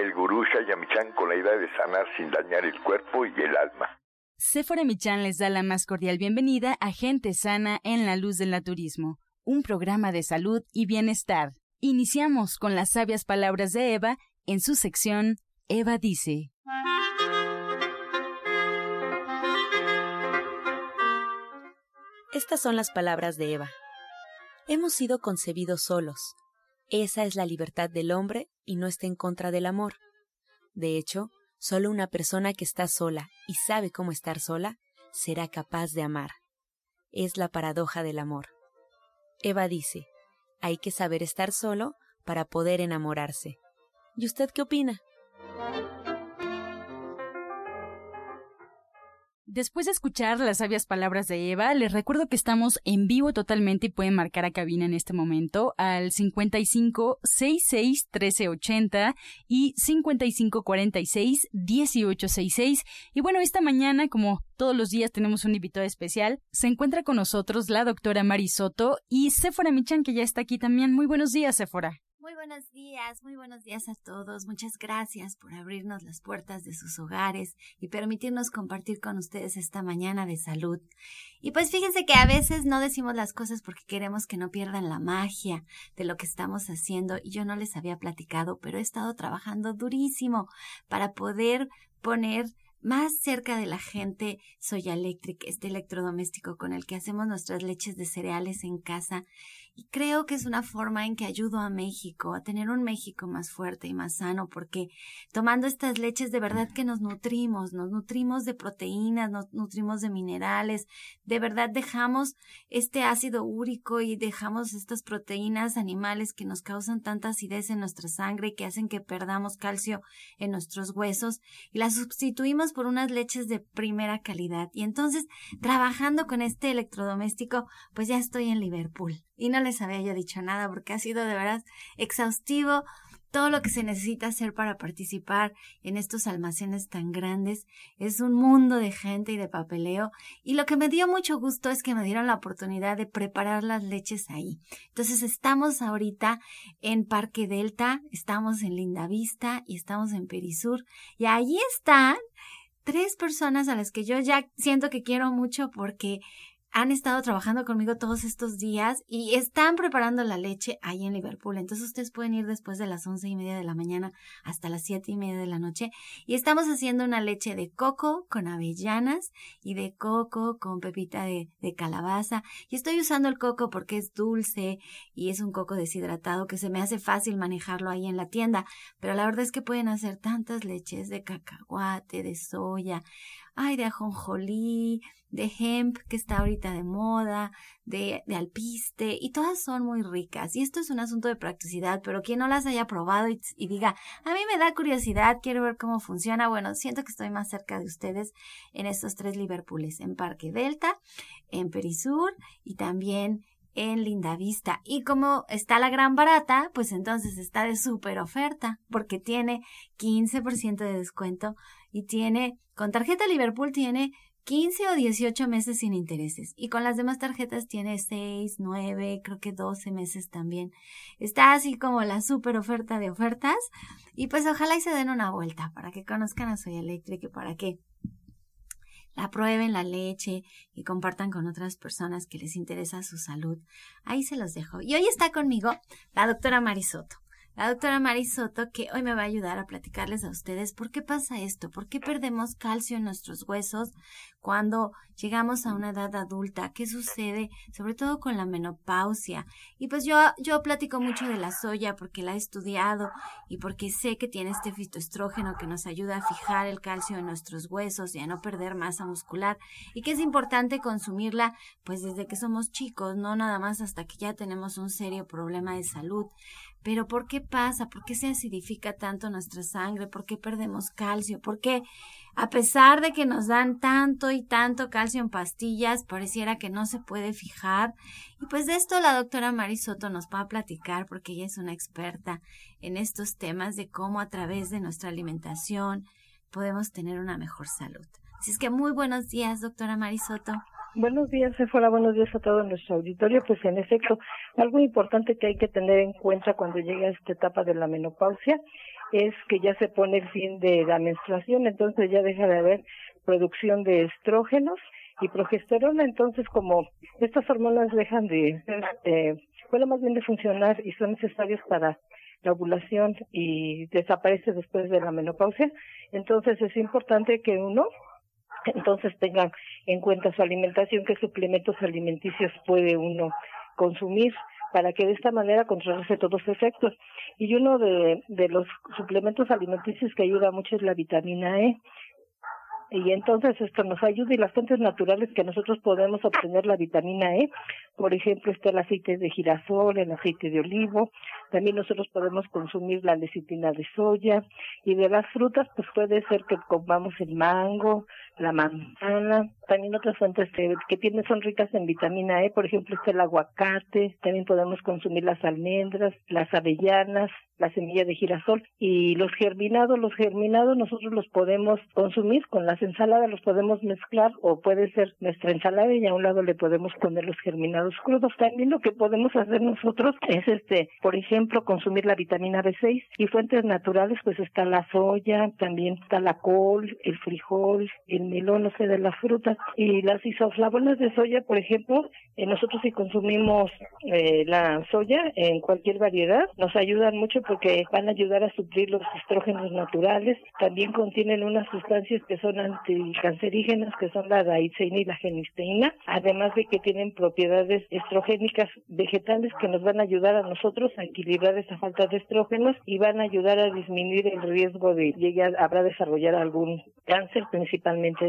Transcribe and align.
el 0.00 0.14
gurú 0.14 0.44
Shayamichan 0.44 1.12
con 1.12 1.28
la 1.28 1.36
idea 1.36 1.56
de 1.56 1.68
sanar 1.76 2.06
sin 2.16 2.30
dañar 2.30 2.64
el 2.64 2.80
cuerpo 2.82 3.26
y 3.26 3.32
el 3.40 3.56
alma. 3.56 4.00
Sephora 4.38 4.84
Michan 4.84 5.22
les 5.22 5.36
da 5.36 5.50
la 5.50 5.62
más 5.62 5.84
cordial 5.84 6.16
bienvenida 6.16 6.76
a 6.80 6.92
Gente 6.92 7.34
Sana 7.34 7.80
en 7.84 8.06
la 8.06 8.16
Luz 8.16 8.38
del 8.38 8.50
Naturismo, 8.50 9.18
un 9.44 9.62
programa 9.62 10.12
de 10.12 10.22
salud 10.22 10.62
y 10.72 10.86
bienestar. 10.86 11.50
Iniciamos 11.80 12.56
con 12.56 12.74
las 12.74 12.92
sabias 12.92 13.24
palabras 13.24 13.72
de 13.72 13.94
Eva 13.94 14.16
en 14.46 14.60
su 14.60 14.74
sección 14.74 15.36
Eva 15.68 15.98
dice. 15.98 16.50
Estas 22.32 22.62
son 22.62 22.76
las 22.76 22.90
palabras 22.90 23.36
de 23.36 23.52
Eva. 23.52 23.68
Hemos 24.66 24.94
sido 24.94 25.18
concebidos 25.18 25.82
solos. 25.82 26.34
Esa 26.88 27.24
es 27.24 27.36
la 27.36 27.46
libertad 27.46 27.88
del 27.88 28.10
hombre 28.10 28.48
y 28.70 28.76
no 28.76 28.86
está 28.86 29.08
en 29.08 29.16
contra 29.16 29.50
del 29.50 29.66
amor. 29.66 29.94
De 30.74 30.96
hecho, 30.96 31.32
solo 31.58 31.90
una 31.90 32.06
persona 32.06 32.52
que 32.52 32.62
está 32.64 32.86
sola 32.86 33.28
y 33.48 33.54
sabe 33.54 33.90
cómo 33.90 34.12
estar 34.12 34.38
sola 34.38 34.78
será 35.12 35.48
capaz 35.48 35.90
de 35.90 36.02
amar. 36.02 36.30
Es 37.10 37.36
la 37.36 37.48
paradoja 37.48 38.04
del 38.04 38.20
amor. 38.20 38.46
Eva 39.42 39.66
dice, 39.66 40.06
hay 40.60 40.76
que 40.76 40.92
saber 40.92 41.20
estar 41.20 41.50
solo 41.50 41.96
para 42.24 42.44
poder 42.44 42.80
enamorarse. 42.80 43.58
¿Y 44.14 44.24
usted 44.24 44.50
qué 44.50 44.62
opina? 44.62 45.00
Después 49.52 49.86
de 49.86 49.90
escuchar 49.90 50.38
las 50.38 50.58
sabias 50.58 50.86
palabras 50.86 51.26
de 51.26 51.50
Eva, 51.50 51.74
les 51.74 51.90
recuerdo 51.90 52.28
que 52.28 52.36
estamos 52.36 52.78
en 52.84 53.08
vivo 53.08 53.32
totalmente 53.32 53.88
y 53.88 53.90
pueden 53.90 54.14
marcar 54.14 54.44
a 54.44 54.52
cabina 54.52 54.84
en 54.84 54.94
este 54.94 55.12
momento 55.12 55.74
al 55.76 56.12
55 56.12 57.18
66 57.24 58.06
1380 58.12 59.16
y 59.48 59.74
55 59.76 60.62
46 60.62 61.48
1866. 61.50 62.84
Y 63.12 63.20
bueno, 63.22 63.40
esta 63.40 63.60
mañana, 63.60 64.06
como 64.06 64.38
todos 64.56 64.76
los 64.76 64.90
días 64.90 65.10
tenemos 65.10 65.44
un 65.44 65.56
invitado 65.56 65.84
especial, 65.84 66.38
se 66.52 66.68
encuentra 66.68 67.02
con 67.02 67.16
nosotros 67.16 67.70
la 67.70 67.84
doctora 67.84 68.22
Marisoto 68.22 68.98
y 69.08 69.32
Sephora 69.32 69.72
Michan, 69.72 70.04
que 70.04 70.14
ya 70.14 70.22
está 70.22 70.42
aquí 70.42 70.58
también. 70.58 70.92
Muy 70.92 71.06
buenos 71.06 71.32
días, 71.32 71.56
Sephora. 71.56 72.00
Muy 72.30 72.36
buenos 72.36 72.70
días, 72.70 73.24
muy 73.24 73.34
buenos 73.34 73.64
días 73.64 73.88
a 73.88 73.94
todos. 74.04 74.46
Muchas 74.46 74.78
gracias 74.78 75.34
por 75.34 75.52
abrirnos 75.52 76.04
las 76.04 76.20
puertas 76.20 76.62
de 76.62 76.72
sus 76.72 76.96
hogares 77.00 77.56
y 77.80 77.88
permitirnos 77.88 78.52
compartir 78.52 79.00
con 79.00 79.18
ustedes 79.18 79.56
esta 79.56 79.82
mañana 79.82 80.26
de 80.26 80.36
salud. 80.36 80.78
Y 81.40 81.50
pues 81.50 81.72
fíjense 81.72 82.04
que 82.04 82.12
a 82.12 82.26
veces 82.26 82.64
no 82.64 82.78
decimos 82.78 83.16
las 83.16 83.32
cosas 83.32 83.62
porque 83.62 83.82
queremos 83.84 84.28
que 84.28 84.36
no 84.36 84.52
pierdan 84.52 84.88
la 84.88 85.00
magia 85.00 85.64
de 85.96 86.04
lo 86.04 86.16
que 86.16 86.26
estamos 86.26 86.70
haciendo 86.70 87.18
y 87.20 87.30
yo 87.30 87.44
no 87.44 87.56
les 87.56 87.76
había 87.76 87.96
platicado, 87.96 88.60
pero 88.60 88.78
he 88.78 88.80
estado 88.80 89.12
trabajando 89.16 89.72
durísimo 89.72 90.46
para 90.86 91.14
poder 91.14 91.68
poner 92.00 92.46
más 92.82 93.18
cerca 93.18 93.58
de 93.58 93.66
la 93.66 93.78
gente 93.78 94.38
Soya 94.58 94.94
Electric, 94.94 95.44
este 95.44 95.68
electrodoméstico 95.68 96.56
con 96.56 96.72
el 96.72 96.86
que 96.86 96.96
hacemos 96.96 97.26
nuestras 97.26 97.62
leches 97.62 97.96
de 97.96 98.06
cereales 98.06 98.64
en 98.64 98.78
casa. 98.78 99.24
Creo 99.90 100.26
que 100.26 100.34
es 100.34 100.46
una 100.46 100.62
forma 100.62 101.06
en 101.06 101.16
que 101.16 101.24
ayudo 101.24 101.58
a 101.58 101.70
México 101.70 102.34
a 102.34 102.42
tener 102.42 102.70
un 102.70 102.82
México 102.82 103.26
más 103.26 103.50
fuerte 103.50 103.86
y 103.86 103.94
más 103.94 104.16
sano, 104.16 104.48
porque 104.48 104.88
tomando 105.32 105.66
estas 105.66 105.98
leches 105.98 106.30
de 106.30 106.40
verdad 106.40 106.68
que 106.72 106.84
nos 106.84 107.00
nutrimos, 107.00 107.72
nos 107.72 107.90
nutrimos 107.90 108.44
de 108.44 108.54
proteínas, 108.54 109.30
nos 109.30 109.52
nutrimos 109.52 110.00
de 110.00 110.10
minerales, 110.10 110.86
de 111.24 111.38
verdad 111.38 111.70
dejamos 111.72 112.34
este 112.68 113.02
ácido 113.04 113.44
úrico 113.44 114.00
y 114.00 114.16
dejamos 114.16 114.74
estas 114.74 115.02
proteínas 115.02 115.76
animales 115.76 116.32
que 116.32 116.44
nos 116.44 116.62
causan 116.62 117.00
tanta 117.00 117.28
acidez 117.28 117.70
en 117.70 117.80
nuestra 117.80 118.08
sangre 118.08 118.48
y 118.48 118.54
que 118.54 118.64
hacen 118.64 118.88
que 118.88 119.00
perdamos 119.00 119.56
calcio 119.56 120.00
en 120.38 120.50
nuestros 120.50 120.90
huesos 120.94 121.40
y 121.72 121.78
las 121.78 121.94
sustituimos 121.94 122.72
por 122.72 122.86
unas 122.86 123.10
leches 123.10 123.48
de 123.48 123.60
primera 123.60 124.20
calidad. 124.20 124.68
Y 124.72 124.82
entonces, 124.82 125.26
trabajando 125.60 126.26
con 126.26 126.42
este 126.42 126.70
electrodoméstico, 126.70 127.66
pues 127.94 128.08
ya 128.08 128.18
estoy 128.18 128.48
en 128.48 128.60
Liverpool. 128.60 129.24
Y 129.36 129.48
no 129.48 129.60
les 129.60 129.69
había 129.80 130.00
yo 130.00 130.14
dicho 130.14 130.42
nada 130.42 130.68
porque 130.68 130.92
ha 130.92 130.98
sido 130.98 131.24
de 131.24 131.34
verdad 131.34 131.62
exhaustivo 131.96 132.84
todo 133.30 133.48
lo 133.50 133.62
que 133.62 133.70
se 133.70 133.84
necesita 133.84 134.26
hacer 134.26 134.54
para 134.54 134.76
participar 134.76 135.52
en 135.82 135.96
estos 135.96 136.26
almacenes 136.26 136.88
tan 136.88 137.12
grandes. 137.12 137.66
Es 137.98 138.20
un 138.20 138.32
mundo 138.32 138.76
de 138.76 138.90
gente 138.90 139.32
y 139.32 139.36
de 139.36 139.48
papeleo. 139.48 140.10
Y 140.42 140.54
lo 140.54 140.66
que 140.66 140.76
me 140.76 140.88
dio 140.88 141.06
mucho 141.06 141.38
gusto 141.38 141.70
es 141.70 141.82
que 141.82 141.94
me 141.94 142.04
dieron 142.04 142.26
la 142.26 142.34
oportunidad 142.34 142.96
de 142.96 143.06
preparar 143.06 143.62
las 143.62 143.84
leches 143.84 144.28
ahí. 144.30 144.58
Entonces 144.88 145.22
estamos 145.22 145.80
ahorita 145.80 146.40
en 146.80 147.04
Parque 147.04 147.46
Delta, 147.46 148.00
estamos 148.10 148.62
en 148.62 148.74
Linda 148.74 149.06
Vista 149.06 149.62
y 149.66 149.76
estamos 149.76 150.12
en 150.12 150.26
Perisur. 150.26 150.84
Y 151.16 151.26
allí 151.26 151.58
están 151.74 152.16
tres 152.82 153.16
personas 153.16 153.68
a 153.68 153.76
las 153.76 153.92
que 153.92 154.04
yo 154.04 154.18
ya 154.18 154.48
siento 154.56 154.90
que 154.90 155.02
quiero 155.02 155.30
mucho 155.30 155.70
porque 155.70 156.18
han 156.72 156.92
estado 156.92 157.20
trabajando 157.22 157.64
conmigo 157.64 157.96
todos 157.96 158.22
estos 158.22 158.56
días 158.56 159.02
y 159.08 159.34
están 159.34 159.74
preparando 159.74 160.22
la 160.22 160.38
leche 160.38 160.78
ahí 160.82 161.04
en 161.04 161.14
Liverpool. 161.14 161.58
Entonces 161.58 161.88
ustedes 161.88 162.12
pueden 162.12 162.34
ir 162.34 162.46
después 162.46 162.78
de 162.78 162.86
las 162.86 163.06
once 163.06 163.28
y 163.28 163.34
media 163.34 163.56
de 163.56 163.64
la 163.64 163.74
mañana 163.74 164.12
hasta 164.44 164.68
las 164.68 164.82
siete 164.82 165.10
y 165.10 165.16
media 165.16 165.36
de 165.36 165.46
la 165.46 165.58
noche. 165.58 165.90
Y 166.26 166.34
estamos 166.34 166.66
haciendo 166.66 167.04
una 167.04 167.20
leche 167.20 167.56
de 167.56 167.70
coco 167.70 168.26
con 168.28 168.46
avellanas 168.46 169.32
y 169.62 169.74
de 169.74 169.94
coco 169.96 170.58
con 170.58 170.80
pepita 170.80 171.24
de, 171.24 171.48
calabaza. 171.76 172.42
Y 172.68 172.76
estoy 172.76 173.00
usando 173.00 173.28
el 173.28 173.38
coco 173.38 173.70
porque 173.70 173.96
es 173.96 174.12
dulce 174.12 174.78
y 175.14 175.30
es 175.30 175.40
un 175.40 175.52
coco 175.52 175.74
deshidratado 175.74 176.46
que 176.46 176.58
se 176.58 176.70
me 176.70 176.80
hace 176.80 176.98
fácil 176.98 177.36
manejarlo 177.36 177.90
ahí 177.90 178.06
en 178.06 178.16
la 178.16 178.28
tienda. 178.28 178.64
Pero 179.00 179.14
la 179.14 179.24
verdad 179.24 179.40
es 179.40 179.52
que 179.52 179.62
pueden 179.62 179.88
hacer 179.88 180.18
tantas 180.18 180.64
leches 180.64 181.08
de 181.08 181.22
cacahuate, 181.24 182.22
de 182.22 182.34
soya, 182.34 183.02
ay, 183.54 183.76
de 183.76 183.84
ajonjolí, 183.84 185.00
de 185.30 185.50
hemp, 185.58 185.98
que 186.08 186.16
está 186.16 186.38
ahorita 186.38 186.72
de 186.72 186.82
moda, 186.82 187.52
de, 187.84 188.22
alpiste, 188.34 189.16
y 189.20 189.30
todas 189.30 189.62
son 189.62 189.84
muy 189.84 190.02
ricas. 190.02 190.56
Y 190.56 190.62
esto 190.62 190.80
es 190.80 190.90
un 190.90 191.00
asunto 191.00 191.28
de 191.28 191.36
practicidad, 191.36 192.02
pero 192.02 192.22
quien 192.22 192.40
no 192.40 192.48
las 192.48 192.66
haya 192.66 192.86
probado 192.86 193.28
y, 193.28 193.68
diga, 193.68 193.94
a 194.24 194.34
mí 194.34 194.40
me 194.50 194.58
da 194.58 194.74
curiosidad, 194.74 195.38
quiero 195.42 195.62
ver 195.62 195.76
cómo 195.76 196.00
funciona, 196.00 196.48
bueno, 196.48 196.74
siento 196.74 197.04
que 197.04 197.10
estoy 197.10 197.30
más 197.30 197.48
cerca 197.48 197.78
de 197.78 197.86
ustedes 197.86 198.32
en 198.72 198.86
estos 198.86 199.14
tres 199.14 199.36
Liverpooles, 199.36 200.00
en 200.00 200.16
Parque 200.16 200.52
Delta, 200.52 200.96
en 201.50 201.70
Perisur 201.70 202.34
y 202.64 202.74
también 202.74 203.44
en 203.74 204.02
Linda 204.04 204.36
Vista. 204.36 204.80
Y 204.84 205.02
como 205.02 205.44
está 205.48 205.78
la 205.78 205.90
gran 205.90 206.14
barata, 206.14 206.70
pues 206.74 206.92
entonces 206.92 207.38
está 207.38 207.64
de 207.64 207.76
súper 207.76 208.18
oferta, 208.18 208.80
porque 208.90 209.18
tiene 209.18 209.60
15% 209.98 210.76
de 210.76 210.94
descuento 210.94 211.54
y 211.92 212.04
tiene, 212.04 212.58
con 212.74 212.92
tarjeta 212.92 213.26
Liverpool 213.26 213.72
tiene 213.72 214.12
15 214.44 214.88
o 214.88 214.94
18 214.94 215.48
meses 215.48 215.78
sin 215.78 215.94
intereses. 215.94 216.54
Y 216.56 216.68
con 216.68 216.84
las 216.84 216.96
demás 216.96 217.18
tarjetas 217.18 217.68
tiene 217.68 217.98
6, 217.98 218.56
9, 218.58 219.20
creo 219.22 219.38
que 219.38 219.52
12 219.52 219.90
meses 219.92 220.28
también. 220.30 220.72
Está 221.18 221.52
así 221.52 221.78
como 221.78 222.02
la 222.02 222.20
super 222.20 222.56
oferta 222.56 222.98
de 222.98 223.10
ofertas. 223.10 223.56
Y 224.14 224.28
pues 224.28 224.46
ojalá 224.46 224.76
y 224.76 224.80
se 224.80 224.90
den 224.90 225.10
una 225.10 225.30
vuelta 225.30 225.72
para 225.74 225.90
que 225.90 226.04
conozcan 226.04 226.48
a 226.48 226.56
Soy 226.56 226.76
Electric 226.76 227.22
y 227.24 227.28
para 227.28 227.54
que 227.56 227.78
la 229.14 229.30
prueben 229.30 229.72
la 229.72 229.82
leche 229.82 230.42
y 230.72 230.84
compartan 230.84 231.30
con 231.30 231.46
otras 231.46 231.76
personas 231.76 232.26
que 232.26 232.38
les 232.38 232.56
interesa 232.56 233.02
su 233.02 233.18
salud. 233.18 233.58
Ahí 234.04 234.22
se 234.22 234.36
los 234.36 234.54
dejo. 234.54 234.80
Y 234.80 234.94
hoy 234.94 235.06
está 235.06 235.30
conmigo 235.30 235.72
la 236.12 236.26
doctora 236.26 236.60
Marisoto. 236.60 237.16
La 237.60 237.68
doctora 237.68 238.00
Marisoto, 238.00 238.70
que 238.72 238.88
hoy 238.94 239.02
me 239.02 239.12
va 239.12 239.20
a 239.20 239.26
ayudar 239.26 239.58
a 239.58 239.66
platicarles 239.66 240.24
a 240.24 240.30
ustedes 240.30 240.72
por 240.72 240.90
qué 240.90 241.02
pasa 241.02 241.42
esto, 241.42 241.68
por 241.68 241.88
qué 241.88 242.00
perdemos 242.00 242.54
calcio 242.54 242.96
en 242.96 243.04
nuestros 243.04 243.46
huesos 243.46 243.90
cuando 244.40 244.92
llegamos 245.16 245.66
a 245.66 245.74
una 245.74 245.90
edad 245.90 246.14
adulta, 246.16 246.72
qué 246.72 246.86
sucede, 246.86 247.50
sobre 247.72 247.94
todo 247.94 248.18
con 248.20 248.36
la 248.36 248.46
menopausia. 248.46 249.46
Y 249.78 249.88
pues 249.88 250.04
yo, 250.04 250.16
yo 250.38 250.62
platico 250.62 251.00
mucho 251.00 251.28
de 251.28 251.36
la 251.36 251.52
soya 251.52 251.94
porque 251.94 252.22
la 252.22 252.34
he 252.34 252.36
estudiado 252.36 253.10
y 253.48 253.58
porque 253.58 253.90
sé 253.90 254.16
que 254.16 254.28
tiene 254.28 254.50
este 254.50 254.72
fitoestrógeno 254.72 255.54
que 255.58 255.66
nos 255.66 255.86
ayuda 255.86 256.16
a 256.16 256.22
fijar 256.22 256.66
el 256.66 256.80
calcio 256.80 257.18
en 257.18 257.26
nuestros 257.26 257.70
huesos 257.70 258.14
y 258.14 258.20
a 258.20 258.26
no 258.26 258.40
perder 258.40 258.74
masa 258.74 259.04
muscular 259.04 259.58
y 259.94 260.02
que 260.02 260.12
es 260.12 260.20
importante 260.20 260.80
consumirla 260.80 261.54
pues 261.84 262.02
desde 262.02 262.26
que 262.26 262.36
somos 262.36 262.70
chicos, 262.70 263.16
no 263.16 263.36
nada 263.36 263.58
más 263.58 263.80
hasta 263.80 264.06
que 264.06 264.16
ya 264.16 264.34
tenemos 264.34 264.78
un 264.78 264.90
serio 264.90 265.26
problema 265.26 265.76
de 265.76 265.84
salud. 265.84 266.26
Pero 266.82 267.06
¿por 267.06 267.26
qué 267.26 267.42
pasa? 267.42 267.90
¿Por 267.90 268.04
qué 268.04 268.14
se 268.14 268.28
acidifica 268.28 268.94
tanto 268.94 269.28
nuestra 269.28 269.62
sangre? 269.62 270.06
¿Por 270.06 270.24
qué 270.24 270.38
perdemos 270.38 270.88
calcio? 270.90 271.38
¿Por 271.38 271.60
qué 271.60 271.82
a 272.36 272.50
pesar 272.50 273.00
de 273.00 273.12
que 273.12 273.26
nos 273.26 273.48
dan 273.48 273.80
tanto 273.80 274.30
y 274.30 274.42
tanto 274.42 274.90
calcio 274.90 275.20
en 275.20 275.30
pastillas, 275.30 276.04
pareciera 276.04 276.56
que 276.56 276.70
no 276.70 276.86
se 276.86 277.00
puede 277.00 277.32
fijar? 277.32 277.94
Y 278.40 278.46
pues 278.46 278.66
de 278.66 278.76
esto 278.76 279.00
la 279.00 279.14
doctora 279.14 279.52
Marisoto 279.52 280.10
nos 280.10 280.26
va 280.26 280.40
a 280.40 280.48
platicar 280.48 281.06
porque 281.06 281.32
ella 281.32 281.46
es 281.46 281.58
una 281.58 281.72
experta 281.72 282.40
en 282.80 282.96
estos 282.96 283.36
temas 283.36 283.76
de 283.76 283.90
cómo 283.90 284.20
a 284.20 284.28
través 284.28 284.70
de 284.70 284.80
nuestra 284.80 285.10
alimentación 285.10 286.04
podemos 286.50 286.92
tener 286.92 287.18
una 287.18 287.38
mejor 287.38 287.66
salud. 287.66 288.06
Así 288.38 288.52
es 288.52 288.58
que 288.58 288.70
muy 288.70 288.92
buenos 288.92 289.28
días, 289.28 289.60
doctora 289.60 289.96
Marisoto. 289.96 290.52
Buenos 290.94 291.30
días, 291.30 291.54
Sephora. 291.56 291.88
Buenos 291.88 292.14
días 292.14 292.34
a 292.34 292.40
todo 292.40 292.64
nuestro 292.64 292.96
auditorio. 292.96 293.40
Pues 293.46 293.64
en 293.64 293.78
efecto, 293.78 294.18
algo 294.56 294.80
importante 294.80 295.36
que 295.38 295.46
hay 295.46 295.56
que 295.56 295.68
tener 295.68 296.00
en 296.00 296.12
cuenta 296.14 296.54
cuando 296.54 296.78
llega 296.78 297.06
a 297.06 297.10
esta 297.10 297.32
etapa 297.32 297.62
de 297.62 297.74
la 297.74 297.86
menopausia 297.86 298.58
es 299.12 299.34
que 299.48 299.60
ya 299.60 299.74
se 299.74 299.88
pone 299.88 300.18
el 300.18 300.28
fin 300.30 300.60
de 300.60 300.84
la 300.84 300.98
menstruación, 300.98 301.66
entonces 301.66 302.10
ya 302.10 302.22
deja 302.22 302.46
de 302.46 302.58
haber 302.58 302.84
producción 303.24 303.82
de 303.82 304.04
estrógenos 304.04 304.78
y 305.20 305.28
progesterona. 305.28 306.04
Entonces, 306.04 306.46
como 306.48 306.88
estas 307.20 307.48
hormonas 307.50 307.90
dejan 307.92 308.26
de, 308.26 308.62
eh, 309.04 309.36
bueno, 309.70 309.86
más 309.86 310.00
bien 310.00 310.14
de 310.14 310.22
funcionar 310.22 310.80
y 310.84 310.92
son 310.92 311.12
necesarias 311.12 311.60
para 311.68 311.98
la 312.42 312.52
ovulación 312.52 313.16
y 313.32 313.86
desaparece 313.86 314.52
después 314.52 314.88
de 314.88 315.00
la 315.00 315.10
menopausia, 315.10 315.70
entonces 316.12 316.60
es 316.62 316.76
importante 316.76 317.42
que 317.42 317.58
uno 317.58 317.86
entonces 318.66 319.16
tengan 319.18 319.50
en 319.86 320.00
cuenta 320.00 320.32
su 320.32 320.42
alimentación, 320.42 321.04
qué 321.04 321.16
suplementos 321.16 321.76
alimenticios 321.80 322.52
puede 322.66 322.96
uno 322.96 323.30
consumir 323.76 324.34
para 324.72 324.92
que 324.92 325.06
de 325.06 325.12
esta 325.12 325.30
manera 325.32 325.64
controlarse 325.64 326.16
todos 326.16 326.46
los 326.46 326.56
efectos. 326.56 326.94
Y 327.38 327.54
uno 327.54 327.78
de, 327.78 328.22
los 328.48 328.66
suplementos 328.96 329.50
alimenticios 329.50 330.12
que 330.14 330.24
ayuda 330.24 330.50
mucho 330.50 330.76
es 330.76 330.82
la 330.82 330.94
vitamina 330.94 331.60
E. 331.60 331.76
Y 332.92 333.12
entonces 333.12 333.60
esto 333.60 333.84
nos 333.84 334.02
ayuda 334.02 334.34
y 334.34 334.36
las 334.36 334.52
fuentes 334.52 334.80
naturales 334.80 335.30
que 335.32 335.44
nosotros 335.44 335.78
podemos 335.78 336.24
obtener 336.24 336.66
la 336.66 336.76
vitamina 336.76 337.36
E, 337.36 337.48
por 337.96 338.12
ejemplo, 338.12 338.50
está 338.50 338.70
el 338.70 338.78
aceite 338.78 339.16
de 339.16 339.30
girasol, 339.30 339.96
el 339.96 340.10
aceite 340.10 340.50
de 340.50 340.58
olivo, 340.58 341.12
también 341.52 341.76
nosotros 341.76 342.08
podemos 342.12 342.48
consumir 342.48 343.04
la 343.04 343.14
lecitina 343.14 343.70
de 343.70 343.86
soya 343.94 344.42
y 344.84 344.96
de 344.96 345.08
las 345.08 345.24
frutas 345.32 345.68
pues 345.76 345.86
puede 345.94 346.22
ser 346.22 346.42
que 346.48 346.56
comamos 346.66 347.14
el 347.20 347.36
mango, 347.36 348.06
la 348.40 348.52
manzana, 348.52 349.50
también 349.68 349.94
otras 349.94 350.16
fuentes 350.18 350.48
que, 350.52 350.96
tienen 350.96 351.24
son 351.24 351.40
ricas 351.42 351.72
en 351.74 351.86
vitamina 351.86 352.44
E, 352.44 352.50
por 352.50 352.66
ejemplo, 352.66 352.96
está 352.96 353.12
el 353.12 353.20
aguacate, 353.20 354.16
también 354.20 354.44
podemos 354.44 354.82
consumir 354.82 355.22
las 355.22 355.42
almendras, 355.44 356.12
las 356.28 356.52
avellanas, 356.52 357.30
la 357.58 357.72
semilla 357.74 358.04
de 358.04 358.14
girasol 358.14 358.62
y 358.78 359.14
los 359.14 359.30
germinados, 359.34 359.98
los 359.98 360.14
germinados 360.14 360.76
nosotros 360.76 361.12
los 361.12 361.28
podemos 361.28 361.78
consumir 361.94 362.46
con 362.48 362.66
las 362.66 362.80
ensaladas, 362.82 363.30
los 363.30 363.42
podemos 363.42 363.82
mezclar 363.82 364.32
o 364.40 364.60
puede 364.60 364.90
ser 364.92 365.14
nuestra 365.20 365.52
ensalada 365.52 365.92
y 365.92 366.06
a 366.06 366.14
un 366.14 366.22
lado 366.22 366.42
le 366.42 366.54
podemos 366.54 366.92
poner 367.00 367.24
los 367.24 367.38
germinados 367.40 367.94
crudos. 368.02 368.32
También 368.38 368.70
lo 368.70 368.80
que 368.80 368.92
podemos 368.92 369.36
hacer 369.36 369.60
nosotros 369.60 370.16
es 370.26 370.48
este, 370.48 370.88
por 371.02 371.14
ejemplo, 371.14 371.64
consumir 371.64 372.06
la 372.06 372.14
vitamina 372.14 372.62
B6 372.62 373.04
y 373.18 373.26
fuentes 373.26 373.64
naturales 373.64 374.18
pues 374.24 374.38
está 374.40 374.64
la 374.64 374.86
soya, 374.90 375.52
también 375.58 375.98
está 376.02 376.18
la 376.18 376.38
col, 376.38 376.98
el 377.04 377.18
frijol, 377.18 377.90
el 378.08 378.29
no 378.30 378.70
sé, 378.78 378.86
de 378.86 378.98
las 378.98 379.16
frutas 379.16 379.56
y 379.76 380.02
las 380.02 380.24
isoflavonas 380.24 380.98
de 380.98 381.14
soya, 381.14 381.42
por 381.42 381.58
ejemplo, 381.58 382.10
eh, 382.36 382.46
nosotros 382.46 382.80
si 382.82 382.92
consumimos 382.92 383.70
eh, 384.04 384.44
la 384.46 384.84
soya 384.90 385.32
en 385.34 385.60
cualquier 385.60 385.98
variedad 385.98 386.44
nos 386.56 386.74
ayudan 386.76 387.16
mucho 387.16 387.42
porque 387.42 387.84
van 387.92 388.08
a 388.08 388.12
ayudar 388.12 388.44
a 388.44 388.52
suplir 388.52 388.90
los 388.90 389.02
estrógenos 389.20 389.72
naturales. 389.72 390.38
También 390.58 390.92
contienen 390.92 391.42
unas 391.42 391.68
sustancias 391.70 392.22
que 392.28 392.38
son 392.38 392.58
anticancerígenas, 392.58 393.94
que 393.98 394.10
son 394.10 394.28
la 394.28 394.44
daicina 394.44 394.98
y 394.98 395.04
la 395.04 395.16
genisteína, 395.16 395.94
además 396.06 396.54
de 396.54 396.64
que 396.66 396.78
tienen 396.78 397.12
propiedades 397.12 397.84
estrogénicas 397.90 398.68
vegetales 398.88 399.52
que 399.60 399.68
nos 399.68 399.82
van 399.82 400.00
a 400.00 400.04
ayudar 400.04 400.36
a 400.36 400.42
nosotros 400.42 400.92
a 400.96 401.04
equilibrar 401.04 401.56
esa 401.58 401.78
falta 401.78 402.06
de 402.06 402.18
estrógenos 402.18 402.76
y 402.86 402.98
van 402.98 403.20
a 403.20 403.24
ayudar 403.24 403.58
a 403.58 403.70
disminuir 403.70 404.28
el 404.28 404.42
riesgo 404.42 404.94
de 404.94 405.12
llegar 405.12 405.54
a 405.58 405.68
desarrollar 405.82 406.34
algún 406.34 406.82
cáncer, 407.06 407.44
principalmente 407.50 408.19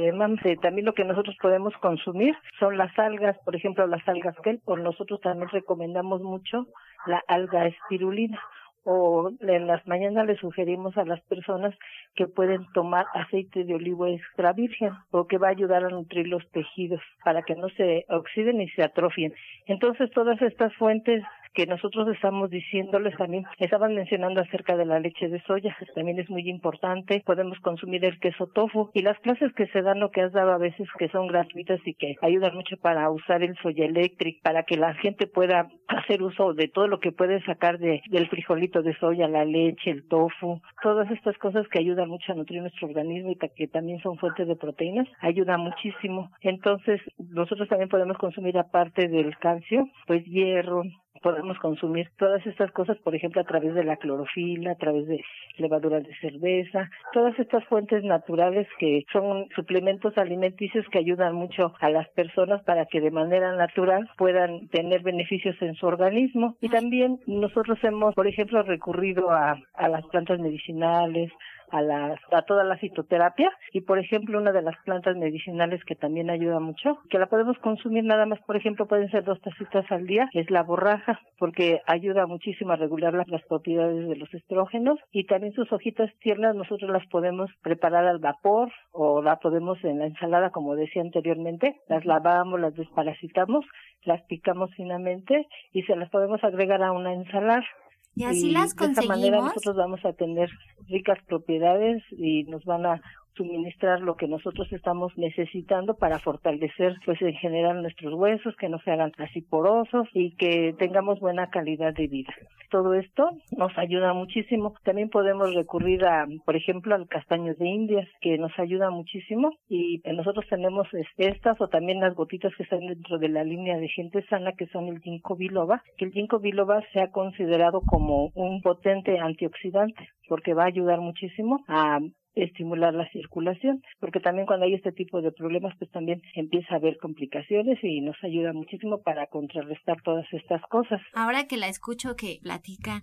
También 0.62 0.86
lo 0.86 0.94
que 0.94 1.04
nosotros 1.04 1.36
podemos 1.42 1.74
consumir 1.78 2.36
son 2.60 2.78
las 2.78 2.98
algas, 2.98 3.38
por 3.44 3.56
ejemplo, 3.56 3.86
las 3.88 4.08
algas 4.08 4.36
kelp, 4.44 4.64
por 4.64 4.80
nosotros 4.80 5.20
también 5.22 5.50
recomendamos 5.50 6.22
mucho 6.22 6.68
la 7.06 7.22
alga 7.28 7.68
espirulina 7.68 8.40
o 8.84 9.32
en 9.42 9.68
las 9.68 9.86
mañanas 9.86 10.26
le 10.26 10.38
sugerimos 10.38 10.98
a 10.98 11.06
las 11.06 11.22
personas 11.22 11.76
que 12.16 12.28
pueden 12.28 12.66
tomar 12.74 13.06
aceite 13.14 13.64
de 13.64 13.76
olivo 13.76 14.08
extra 14.08 14.54
virgen 14.54 14.92
porque 15.12 15.38
va 15.38 15.48
a 15.48 15.52
ayudar 15.52 15.86
a 15.86 15.90
nutrir 15.90 16.28
los 16.28 16.50
tejidos 16.52 17.02
para 17.24 17.44
que 17.44 17.56
no 17.56 17.70
se 17.70 18.06
oxiden 18.10 18.58
ni 18.58 18.70
se 18.70 18.84
atrofien. 18.84 19.34
Entonces 19.68 20.10
todas 20.12 20.42
estas 20.42 20.74
fuentes 20.76 21.24
que 21.54 21.66
nosotros 21.66 22.08
estamos 22.10 22.50
diciéndoles 22.50 23.16
también, 23.18 23.46
estaban 23.58 23.96
mencionando 23.96 24.42
acerca 24.42 24.76
de 24.76 24.86
la 24.86 25.00
leche 25.00 25.28
de 25.28 25.42
soya, 25.44 25.76
también 25.96 26.20
es 26.20 26.30
muy 26.30 26.50
importante, 26.50 27.24
podemos 27.26 27.60
consumir 27.60 28.06
el 28.06 28.20
queso 28.20 28.48
tofu 28.48 28.90
y 28.94 29.02
las 29.02 29.20
clases 29.20 29.54
que 29.54 29.68
se 29.68 29.82
dan, 29.82 30.00
lo 30.00 30.12
que 30.12 30.22
has 30.22 30.32
dado 30.32 30.52
a 30.52 30.58
veces 30.58 30.88
que 30.98 31.10
son 31.10 31.28
gratuitas 31.28 31.80
y 31.86 31.94
que 31.94 32.16
ayudan 32.22 32.56
mucho 32.56 32.78
para 32.78 33.10
usar 33.10 33.44
el 33.44 33.56
soya 33.58 33.86
electric, 33.86 34.42
para 34.42 34.64
que 34.64 34.78
la 34.78 34.94
gente 34.96 35.28
pueda 35.28 35.70
hacer 35.88 36.24
uso 36.24 36.54
de 36.54 36.68
todo 36.68 36.88
lo 36.88 37.00
que 37.00 37.12
puede 37.12 37.44
sacar 37.44 37.78
de, 37.80 38.02
del 38.10 38.30
frijolito 38.30 38.82
de 38.82 38.96
soya, 38.98 39.28
la 39.28 39.46
leche, 39.46 39.92
el 39.92 40.08
tofu, 40.08 40.62
todas 40.82 41.10
estas 41.12 41.38
cosas 41.38 41.68
que 41.68 41.80
ayudan 41.80 42.10
mucho 42.10 42.32
a 42.32 42.36
nutrir 42.36 42.62
nuestro 42.62 42.88
organismo 42.88 43.32
y 43.32 43.36
que 43.36 43.68
también 43.68 44.02
son 44.02 44.18
fuentes 44.18 44.48
de 44.48 44.56
proteínas, 44.56 45.08
ayuda 45.20 45.58
muchísimo. 45.58 46.32
Entonces, 46.42 47.02
nosotros 47.18 47.68
también 47.68 47.90
podemos 47.90 48.18
consumir 48.18 48.58
aparte 48.58 49.08
del 49.08 49.38
calcio, 49.38 49.88
pues 50.08 50.24
hierro, 50.26 50.84
podemos 51.22 51.58
consumir 51.60 52.10
todas 52.18 52.46
estas 52.46 52.72
cosas, 52.72 52.98
por 53.00 53.16
ejemplo, 53.16 53.42
a 53.42 53.46
través 53.46 53.74
de 53.74 53.84
la 53.84 53.98
clorofila, 53.98 54.72
a 54.72 54.76
través 54.76 55.08
de 55.08 55.24
levaduras 55.58 56.04
de 56.04 56.16
cerveza, 56.16 56.90
todas 57.14 57.38
estas 57.40 57.64
fuentes 57.66 58.04
naturales 58.04 58.68
que 58.80 59.06
son 59.12 59.48
suplementos 59.56 60.18
alimenticios 60.18 60.86
que 60.92 61.00
ayudan 61.00 61.36
mucho 61.36 61.74
a 61.80 61.90
las 61.90 62.10
personas 62.10 62.64
para 62.64 62.86
que 62.86 63.02
de 63.02 63.12
manera 63.12 63.56
natural 63.56 64.10
puedan 64.18 64.68
tener 64.70 65.02
beneficios 65.02 65.56
en 65.62 65.76
su 65.76 65.86
organismo. 65.86 66.56
Y 66.62 66.70
también 66.70 67.20
nosotros 67.28 67.78
hemos, 67.84 68.16
por 68.16 68.28
ejemplo, 68.28 68.64
recurrido 68.64 69.32
a, 69.32 69.58
a 69.74 69.88
las 69.88 70.06
plantas 70.08 70.40
medicinales, 70.40 71.32
a, 71.72 71.82
la, 71.82 72.16
a 72.32 72.42
toda 72.44 72.64
la 72.64 72.78
fitoterapia. 72.78 73.52
Y 73.74 73.82
por 73.82 74.00
ejemplo 74.00 74.40
una 74.40 74.52
de 74.52 74.62
las 74.62 74.76
plantas 74.86 75.16
medicinales 75.18 75.84
que 75.86 75.96
también 75.96 76.30
ayuda 76.30 76.60
mucho, 76.60 77.00
que 77.10 77.20
la 77.20 77.28
podemos 77.28 77.58
consumir 77.60 78.04
nada 78.04 78.26
más, 78.26 78.40
por 78.42 78.56
ejemplo 78.56 78.88
pueden 78.88 79.10
ser 79.12 79.24
dos 79.24 79.42
tacitas 79.42 79.90
al 79.92 80.08
día, 80.08 80.30
es 80.34 80.50
la 80.50 80.64
borraja 80.64 81.20
porque 81.38 81.82
ayuda 81.88 82.28
muchísimo 82.28 82.74
a 82.74 82.76
regular 82.76 83.14
las, 83.14 83.28
las 83.28 83.44
propiedades 83.44 84.08
de 84.08 84.16
los 84.16 84.34
estrógenos. 84.34 85.00
Y 85.12 85.26
también 85.26 85.54
sus 85.54 85.72
hojitas 85.72 86.12
tiernas 86.20 86.56
nosotros 86.56 86.90
las 86.92 87.06
podemos 87.08 87.50
preparar 87.62 88.06
al 88.06 88.20
vapor 88.20 88.72
o 88.92 89.22
la 89.22 89.38
podemos 89.38 89.84
en 89.84 90.00
la 90.00 90.06
ensalada 90.06 90.52
como 90.52 90.76
decía 90.76 91.02
anteriormente, 91.02 91.82
las 91.88 92.06
lavamos, 92.06 92.60
las 92.60 92.76
desparasitamos, 92.76 93.66
las 94.04 94.22
picamos 94.24 94.70
finamente 94.76 95.48
y 95.74 95.84
se 95.84 95.96
las 95.96 96.10
podemos 96.10 96.44
agregar 96.44 96.84
a 96.84 96.92
una 96.92 97.14
ensalada 97.14 97.42
y 98.22 98.26
así 98.26 98.52
las 98.52 98.76
conseguimos. 98.76 98.96
De 98.96 99.02
esta 99.02 99.16
manera 99.16 99.38
nosotros 99.42 99.76
vamos 99.76 100.06
a 100.06 100.14
tener 100.14 100.50
ricas 100.88 101.18
propiedades 101.28 102.04
y 102.12 102.44
nos 102.44 102.64
van 102.66 102.86
a 102.86 103.02
suministrar 103.36 104.02
lo 104.02 104.16
que 104.16 104.28
nosotros 104.28 104.72
estamos 104.72 105.12
necesitando 105.18 105.96
para 105.96 106.20
fortalecer 106.20 106.96
pues 107.06 107.22
en 107.22 107.34
general 107.34 107.82
nuestros 107.82 108.14
huesos, 108.14 108.56
que 108.58 108.70
no 108.70 108.80
se 108.80 108.92
hagan 108.92 109.12
así 109.18 109.42
porosos 109.42 110.08
y 110.14 110.36
que 110.36 110.74
tengamos 110.78 111.20
buena 111.20 111.50
calidad 111.50 111.94
de 111.94 112.08
vida. 112.08 112.34
Todo 112.70 112.94
esto 112.94 113.30
nos 113.58 113.78
ayuda 113.78 114.14
muchísimo. 114.14 114.74
También 114.84 115.10
podemos 115.10 115.54
recurrir 115.54 116.06
a, 116.06 116.26
por 116.46 116.56
ejemplo, 116.56 116.96
al 116.96 117.08
castaño 117.08 117.54
de 117.56 117.68
Indias, 117.68 118.08
que 118.22 118.38
nos 118.38 118.58
ayuda 118.58 118.90
muchísimo 118.90 119.52
y 119.68 120.02
nosotros 120.06 120.46
tenemos 120.50 120.88
estas 121.18 121.60
o 121.60 121.68
también 121.68 122.00
las 122.00 122.16
gotitas 122.16 122.54
que 122.56 122.64
están 122.64 122.80
dentro 122.80 123.18
de 123.18 123.30
la 123.30 123.44
línea 123.44 123.78
de 123.78 123.90
gente 123.90 124.26
sana, 124.30 124.54
que 124.54 124.68
son 124.68 124.88
el 124.88 125.00
ginkgo 125.00 125.36
biloba, 125.36 125.84
que 125.98 126.06
el 126.06 126.12
ginkgo 126.12 126.40
biloba 126.40 126.82
se 126.94 127.02
ha 127.02 127.12
considerado 127.12 127.82
como 127.82 128.32
un 128.36 128.62
potente 128.62 129.20
antioxidante 129.20 130.10
porque 130.28 130.54
va 130.54 130.64
a 130.64 130.68
ayudar 130.68 131.02
muchísimo 131.02 131.60
a 131.68 132.00
estimular 132.36 132.94
la 132.94 133.10
circulación, 133.10 133.82
porque 134.00 134.20
también 134.20 134.46
cuando 134.46 134.66
hay 134.66 134.74
este 134.74 134.92
tipo 134.92 135.22
de 135.22 135.32
problemas, 135.32 135.76
pues 135.78 135.92
también 135.92 136.22
empieza 136.36 136.74
a 136.74 136.78
haber 136.78 136.98
complicaciones 136.98 137.80
y 137.84 138.02
nos 138.02 138.16
ayuda 138.24 138.54
muchísimo 138.54 139.02
para 139.02 139.28
contrarrestar 139.28 140.02
todas 140.04 140.26
estas 140.32 140.62
cosas. 140.64 141.02
Ahora 141.14 141.48
que 141.48 141.58
la 141.58 141.68
escucho 141.68 142.16
que 142.16 142.40
platica, 142.42 143.02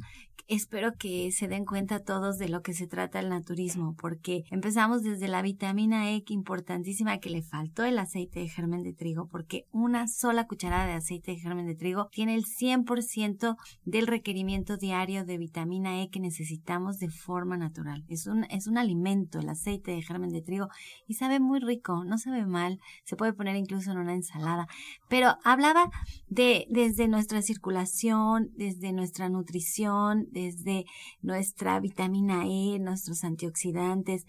espero 0.49 0.93
que 0.99 1.31
se 1.31 1.47
den 1.47 1.65
cuenta 1.65 2.03
todos 2.03 2.39
de 2.39 2.49
lo 2.49 2.63
que 2.63 2.73
se 2.73 2.87
trata 2.87 3.21
el 3.21 3.29
naturismo, 3.29 3.95
porque 4.01 4.45
empezamos 4.51 5.03
desde 5.03 5.29
la 5.29 5.43
vitamina 5.43 6.11
E, 6.11 6.25
que 6.25 6.35
importantísima, 6.35 7.19
que 7.19 7.31
le 7.31 7.43
faltó 7.43 7.85
el 7.85 7.99
aceite 7.99 8.41
de 8.41 8.49
germen 8.49 8.83
de 8.83 8.95
trigo, 8.95 9.29
porque 9.29 9.65
una 9.73 10.09
sola 10.09 10.47
cucharada 10.47 10.87
de 10.87 10.95
aceite 10.95 11.33
de 11.33 11.39
germen 11.39 11.67
de 11.67 11.75
trigo 11.75 12.09
tiene 12.13 12.35
el 12.35 12.45
100% 12.45 13.57
del 13.85 14.07
requerimiento 14.07 14.77
diario 14.77 15.25
de 15.25 15.39
vitamina 15.39 16.03
E 16.03 16.09
que 16.11 16.21
necesitamos 16.21 16.99
de 16.99 17.11
forma 17.11 17.57
natural. 17.57 18.05
Es 18.09 18.27
un, 18.27 18.45
es 18.45 18.67
un 18.67 18.79
alimento, 18.79 19.18
el 19.33 19.49
aceite 19.49 19.93
de 19.93 20.03
germen 20.03 20.31
de 20.31 20.43
trigo, 20.43 20.69
y 21.07 21.15
sabe 21.15 21.41
muy 21.41 21.61
rico, 21.61 22.05
no 22.05 22.19
sabe 22.19 22.47
mal, 22.47 22.79
se 23.05 23.17
puede 23.17 23.33
poner 23.33 23.57
incluso 23.57 23.91
en 23.91 23.99
una 23.99 24.15
ensalada. 24.15 24.67
Pero 25.09 25.37
hablaba 25.45 25.91
de 26.29 26.67
desde 26.71 27.09
nuestra 27.09 27.43
circulación, 27.43 28.51
desde 28.57 28.93
nuestra 28.93 29.29
nutrición, 29.29 30.27
desde 30.31 30.85
nuestra 31.23 31.81
vitamina 31.81 32.45
E, 32.47 32.79
nuestros 32.79 33.25
antioxidantes, 33.25 34.25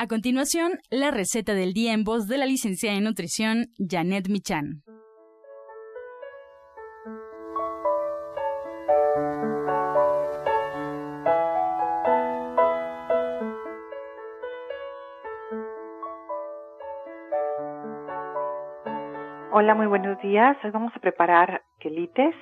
A 0.00 0.06
continuación, 0.06 0.78
la 0.90 1.10
receta 1.10 1.54
del 1.54 1.72
día 1.72 1.92
en 1.92 2.04
voz 2.04 2.28
de 2.28 2.38
la 2.38 2.46
licenciada 2.46 2.96
en 2.96 3.02
nutrición 3.02 3.66
Janet 3.78 4.28
Michan. 4.28 4.84
Hola, 19.50 19.74
muy 19.74 19.86
buenos 19.88 20.22
días. 20.22 20.56
Hoy 20.62 20.70
vamos 20.70 20.92
a 20.94 21.00
preparar 21.00 21.64
quelites 21.80 22.36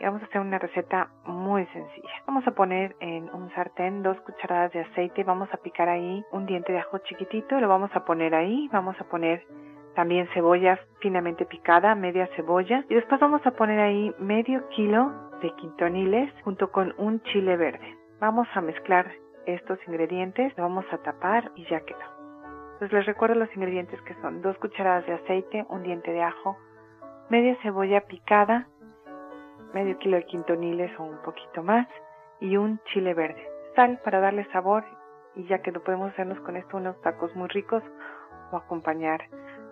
y 0.00 0.04
vamos 0.04 0.22
a 0.22 0.24
hacer 0.24 0.40
una 0.40 0.58
receta 0.58 1.10
muy 1.26 1.66
sencilla. 1.66 2.10
Vamos 2.26 2.46
a 2.46 2.52
poner 2.52 2.96
en 3.00 3.32
un 3.34 3.50
sartén 3.54 4.02
dos 4.02 4.18
cucharadas 4.22 4.72
de 4.72 4.80
aceite, 4.80 5.24
vamos 5.24 5.48
a 5.52 5.58
picar 5.58 5.88
ahí 5.88 6.24
un 6.32 6.46
diente 6.46 6.72
de 6.72 6.78
ajo 6.78 6.98
chiquitito, 6.98 7.60
lo 7.60 7.68
vamos 7.68 7.90
a 7.94 8.04
poner 8.04 8.34
ahí, 8.34 8.68
vamos 8.72 8.98
a 8.98 9.04
poner 9.04 9.46
también 9.94 10.26
cebolla 10.32 10.78
finamente 11.00 11.44
picada, 11.44 11.94
media 11.94 12.28
cebolla 12.34 12.84
y 12.88 12.94
después 12.94 13.20
vamos 13.20 13.46
a 13.46 13.50
poner 13.50 13.80
ahí 13.80 14.14
medio 14.18 14.66
kilo 14.70 15.12
de 15.42 15.54
quintoniles 15.56 16.32
junto 16.44 16.70
con 16.70 16.94
un 16.96 17.22
chile 17.24 17.56
verde. 17.56 17.96
Vamos 18.20 18.48
a 18.54 18.60
mezclar 18.60 19.10
estos 19.46 19.78
ingredientes, 19.86 20.56
lo 20.56 20.62
vamos 20.64 20.86
a 20.92 20.98
tapar 20.98 21.50
y 21.56 21.64
ya 21.66 21.80
quedó. 21.80 22.20
Entonces 22.74 22.92
les 22.92 23.06
recuerdo 23.06 23.34
los 23.34 23.54
ingredientes 23.54 24.00
que 24.02 24.14
son 24.22 24.40
dos 24.40 24.56
cucharadas 24.58 25.04
de 25.06 25.14
aceite, 25.14 25.66
un 25.68 25.82
diente 25.82 26.12
de 26.12 26.22
ajo, 26.22 26.56
media 27.28 27.54
cebolla 27.62 28.02
picada, 28.02 28.68
medio 29.72 29.98
kilo 29.98 30.16
de 30.16 30.26
quintoniles 30.26 30.90
o 30.98 31.04
un 31.04 31.22
poquito 31.22 31.62
más 31.62 31.86
y 32.40 32.56
un 32.56 32.80
chile 32.92 33.14
verde. 33.14 33.46
Sal 33.76 34.00
para 34.04 34.20
darle 34.20 34.46
sabor 34.52 34.84
y 35.34 35.46
ya 35.46 35.62
que 35.62 35.72
no 35.72 35.80
podemos 35.80 36.10
hacernos 36.12 36.40
con 36.40 36.56
esto 36.56 36.76
unos 36.76 37.00
tacos 37.02 37.34
muy 37.36 37.48
ricos 37.48 37.82
o 38.50 38.56
acompañar 38.56 39.20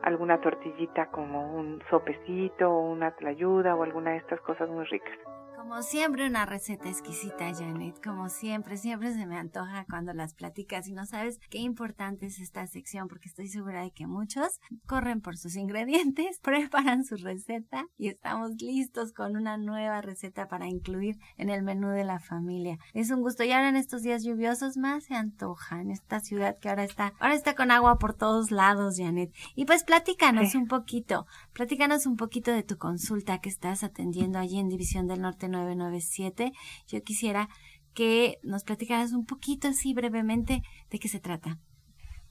alguna 0.03 0.41
tortillita 0.41 1.07
como 1.07 1.55
un 1.55 1.83
sopecito 1.91 2.71
o 2.71 2.91
una 2.91 3.11
tlayuda 3.13 3.75
o 3.75 3.83
alguna 3.83 4.13
de 4.13 4.19
estas 4.19 4.41
cosas 4.41 4.69
muy 4.69 4.85
ricas. 4.85 5.19
Como 5.59 5.83
siempre, 5.83 6.25
una 6.25 6.47
receta 6.47 6.89
exquisita, 6.89 7.53
Janet. 7.53 8.01
Como 8.01 8.29
siempre, 8.29 8.77
siempre 8.77 9.13
se 9.13 9.27
me 9.27 9.37
antoja 9.37 9.87
cuando 9.91 10.15
las 10.15 10.33
platicas 10.33 10.87
y 10.87 10.93
no 10.93 11.05
sabes 11.05 11.41
qué 11.51 11.59
importante 11.59 12.27
es 12.27 12.39
esta 12.39 12.65
sección 12.69 13.09
porque 13.09 13.29
estoy 13.29 13.49
segura 13.49 13.83
de 13.83 13.91
que 13.91 14.07
muchos 14.07 14.61
corren 14.87 15.21
por 15.21 15.37
sus 15.37 15.57
ingredientes, 15.57 16.39
preparan 16.45 17.05
su 17.05 17.17
receta 17.17 17.87
y 17.97 18.07
estamos 18.07 18.53
listos 18.61 19.13
con 19.13 19.35
una 19.35 19.57
nueva 19.59 20.01
receta 20.01 20.47
para 20.47 20.69
incluir 20.69 21.19
en 21.37 21.51
el 21.51 21.65
menú 21.65 21.89
de 21.89 22.05
la 22.05 22.21
familia. 22.21 22.79
Es 22.95 23.11
un 23.11 23.21
gusto 23.21 23.43
y 23.43 23.51
ahora 23.51 23.69
en 23.69 23.77
estos 23.77 24.03
días 24.03 24.23
lluviosos 24.23 24.77
más 24.77 25.07
se 25.07 25.17
antoja 25.17 25.81
en 25.81 25.91
esta 25.91 26.21
ciudad 26.21 26.57
que 26.61 26.69
ahora 26.69 26.85
está, 26.85 27.15
ahora 27.19 27.35
está 27.35 27.57
con 27.57 27.73
agua 27.73 27.99
por 27.99 28.15
todos 28.15 28.53
lados, 28.53 28.99
Janet. 28.99 29.35
Y 29.57 29.65
pues 29.65 29.83
platícanos 29.83 30.55
un 30.55 30.69
poquito, 30.69 31.27
platícanos 31.53 32.07
un 32.07 32.17
poquito 32.17 32.53
de 32.53 32.63
tu 32.63 32.79
consulta 32.79 33.41
que 33.41 33.49
estás 33.49 33.83
atendiendo 33.83 34.39
allí 34.39 34.61
en 34.61 34.69
División 34.69 35.09
del 35.09 35.21
Norte 35.21 35.48
997. 35.49 36.53
Yo 36.87 37.01
quisiera 37.03 37.49
que 37.95 38.37
nos 38.43 38.65
platicaras 38.65 39.13
un 39.13 39.27
poquito 39.27 39.69
así 39.69 39.95
brevemente 39.95 40.61
de 40.91 40.99
qué 40.99 41.09
se 41.09 41.21
trata. 41.21 41.57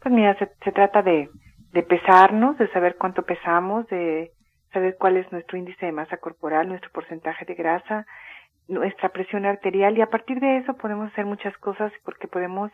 Pues 0.01 0.13
mira, 0.13 0.37
se, 0.37 0.71
trata 0.71 1.01
de, 1.01 1.29
de 1.73 1.83
pesarnos, 1.83 2.57
de 2.57 2.69
saber 2.71 2.95
cuánto 2.97 3.23
pesamos, 3.23 3.87
de 3.87 4.31
saber 4.71 4.95
cuál 4.99 5.17
es 5.17 5.31
nuestro 5.31 5.57
índice 5.57 5.85
de 5.85 5.91
masa 5.91 6.17
corporal, 6.17 6.69
nuestro 6.69 6.91
porcentaje 6.91 7.45
de 7.45 7.55
grasa, 7.55 8.05
nuestra 8.67 9.09
presión 9.09 9.45
arterial 9.45 9.97
y 9.97 10.01
a 10.01 10.09
partir 10.09 10.39
de 10.39 10.57
eso 10.57 10.75
podemos 10.75 11.11
hacer 11.11 11.25
muchas 11.25 11.57
cosas 11.57 11.91
porque 12.03 12.27
podemos, 12.27 12.71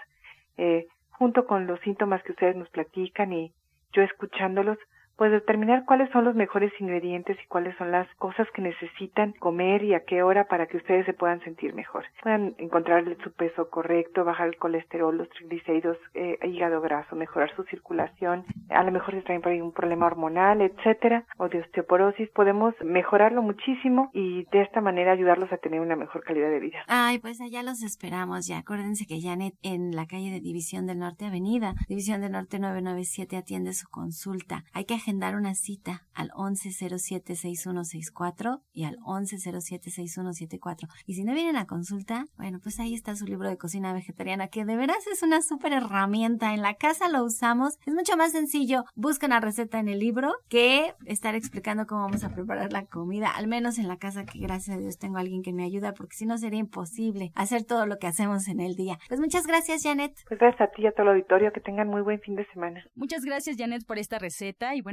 eh, 0.57 0.87
junto 1.11 1.45
con 1.45 1.67
los 1.67 1.79
síntomas 1.81 2.21
que 2.23 2.31
ustedes 2.31 2.55
nos 2.55 2.69
platican 2.69 3.31
y 3.31 3.53
yo 3.93 4.01
escuchándolos, 4.01 4.77
pues 5.17 5.31
determinar 5.31 5.85
cuáles 5.85 6.09
son 6.11 6.23
los 6.25 6.35
mejores 6.35 6.71
ingredientes 6.79 7.37
y 7.43 7.47
cuáles 7.47 7.75
son 7.77 7.91
las 7.91 8.07
cosas 8.15 8.47
que 8.53 8.61
necesitan 8.61 9.33
comer 9.33 9.83
y 9.83 9.93
a 9.93 10.01
qué 10.01 10.23
hora 10.23 10.45
para 10.45 10.67
que 10.67 10.77
ustedes 10.77 11.05
se 11.05 11.13
puedan 11.13 11.41
sentir 11.41 11.73
mejor. 11.73 12.05
Puedan 12.21 12.55
encontrar 12.57 13.03
su 13.23 13.31
peso 13.33 13.69
correcto, 13.69 14.23
bajar 14.23 14.47
el 14.47 14.57
colesterol, 14.57 15.17
los 15.17 15.29
triglicéridos, 15.29 15.97
eh, 16.13 16.37
hígado 16.43 16.81
graso, 16.81 17.15
mejorar 17.15 17.53
su 17.55 17.63
circulación, 17.63 18.45
a 18.69 18.83
lo 18.83 18.91
mejor 18.91 19.13
si 19.15 19.21
traen 19.21 19.41
por 19.41 19.51
ahí 19.51 19.61
un 19.61 19.71
problema 19.71 20.07
hormonal, 20.07 20.61
etcétera, 20.61 21.25
o 21.37 21.49
de 21.49 21.59
osteoporosis, 21.59 22.29
podemos 22.29 22.73
mejorarlo 22.83 23.41
muchísimo 23.41 24.09
y 24.13 24.45
de 24.51 24.61
esta 24.61 24.81
manera 24.81 25.11
ayudarlos 25.11 25.51
a 25.51 25.57
tener 25.57 25.79
una 25.79 25.95
mejor 25.95 26.23
calidad 26.23 26.49
de 26.49 26.59
vida. 26.59 26.79
Ay, 26.87 27.19
pues 27.19 27.41
allá 27.41 27.63
los 27.63 27.83
esperamos 27.83 28.47
ya. 28.47 28.59
Acuérdense 28.59 29.05
que 29.05 29.21
Janet 29.21 29.53
en 29.61 29.95
la 29.95 30.05
calle 30.05 30.31
de 30.31 30.39
División 30.39 30.87
del 30.87 30.99
Norte 30.99 31.25
Avenida, 31.25 31.73
División 31.87 32.21
del 32.21 32.31
Norte 32.31 32.59
997 32.59 33.37
atiende 33.37 33.73
su 33.73 33.87
consulta. 33.89 34.63
Hay 34.73 34.85
que 34.85 34.95
agendar 35.03 35.35
una 35.35 35.53
cita 35.53 36.07
al 36.13 36.29
1107-6164 36.29 38.61
y 38.71 38.85
al 38.85 38.95
1107-6174. 38.99 40.87
Y 41.05 41.15
si 41.15 41.25
no 41.25 41.33
vienen 41.33 41.57
a 41.57 41.67
consulta, 41.67 42.23
bueno, 42.37 42.61
pues 42.63 42.79
ahí 42.79 42.93
está 42.93 43.17
su 43.17 43.25
libro 43.25 43.49
de 43.49 43.57
cocina 43.57 43.91
vegetariana, 43.91 44.47
que 44.47 44.63
de 44.63 44.77
veras 44.77 45.05
es 45.11 45.21
una 45.21 45.41
súper 45.41 45.73
herramienta. 45.73 46.53
En 46.53 46.61
la 46.61 46.75
casa 46.75 47.09
lo 47.09 47.25
usamos. 47.25 47.77
Es 47.85 47.93
mucho 47.93 48.15
más 48.15 48.31
sencillo. 48.31 48.85
Busca 48.95 49.27
una 49.27 49.41
receta 49.41 49.79
en 49.79 49.89
el 49.89 49.99
libro 49.99 50.31
que 50.47 50.93
estar 51.05 51.35
explicando 51.35 51.85
cómo 51.85 52.03
vamos 52.03 52.23
a 52.23 52.33
preparar 52.33 52.71
la 52.71 52.85
comida. 52.85 53.29
Al 53.35 53.47
menos 53.47 53.77
en 53.77 53.89
la 53.89 53.97
casa, 53.97 54.25
que 54.25 54.39
gracias 54.39 54.77
a 54.77 54.79
Dios 54.79 54.97
tengo 54.97 55.17
a 55.17 55.21
alguien 55.21 55.43
que 55.43 55.51
me 55.51 55.65
ayuda, 55.65 55.93
porque 55.93 56.15
si 56.15 56.25
no 56.25 56.37
sería 56.37 56.59
imposible 56.59 57.33
hacer 57.35 57.65
todo 57.65 57.87
lo 57.87 57.97
que 57.97 58.07
hacemos 58.07 58.47
en 58.47 58.61
el 58.61 58.75
día. 58.75 58.99
Pues 59.09 59.19
muchas 59.19 59.45
gracias, 59.47 59.83
Janet. 59.83 60.13
Pues 60.29 60.39
gracias 60.39 60.61
a 60.61 60.67
ti 60.71 60.83
y 60.83 60.87
a 60.87 60.93
todo 60.93 61.03
el 61.03 61.09
auditorio. 61.09 61.51
Que 61.51 61.59
tengan 61.59 61.89
muy 61.89 62.01
buen 62.01 62.21
fin 62.21 62.35
de 62.35 62.45
semana. 62.53 62.81
Muchas 62.95 63.25
gracias, 63.25 63.57
Janet, 63.57 63.85
por 63.85 63.97
esta 63.97 64.17
receta. 64.17 64.75
Y 64.75 64.81
bueno, 64.81 64.92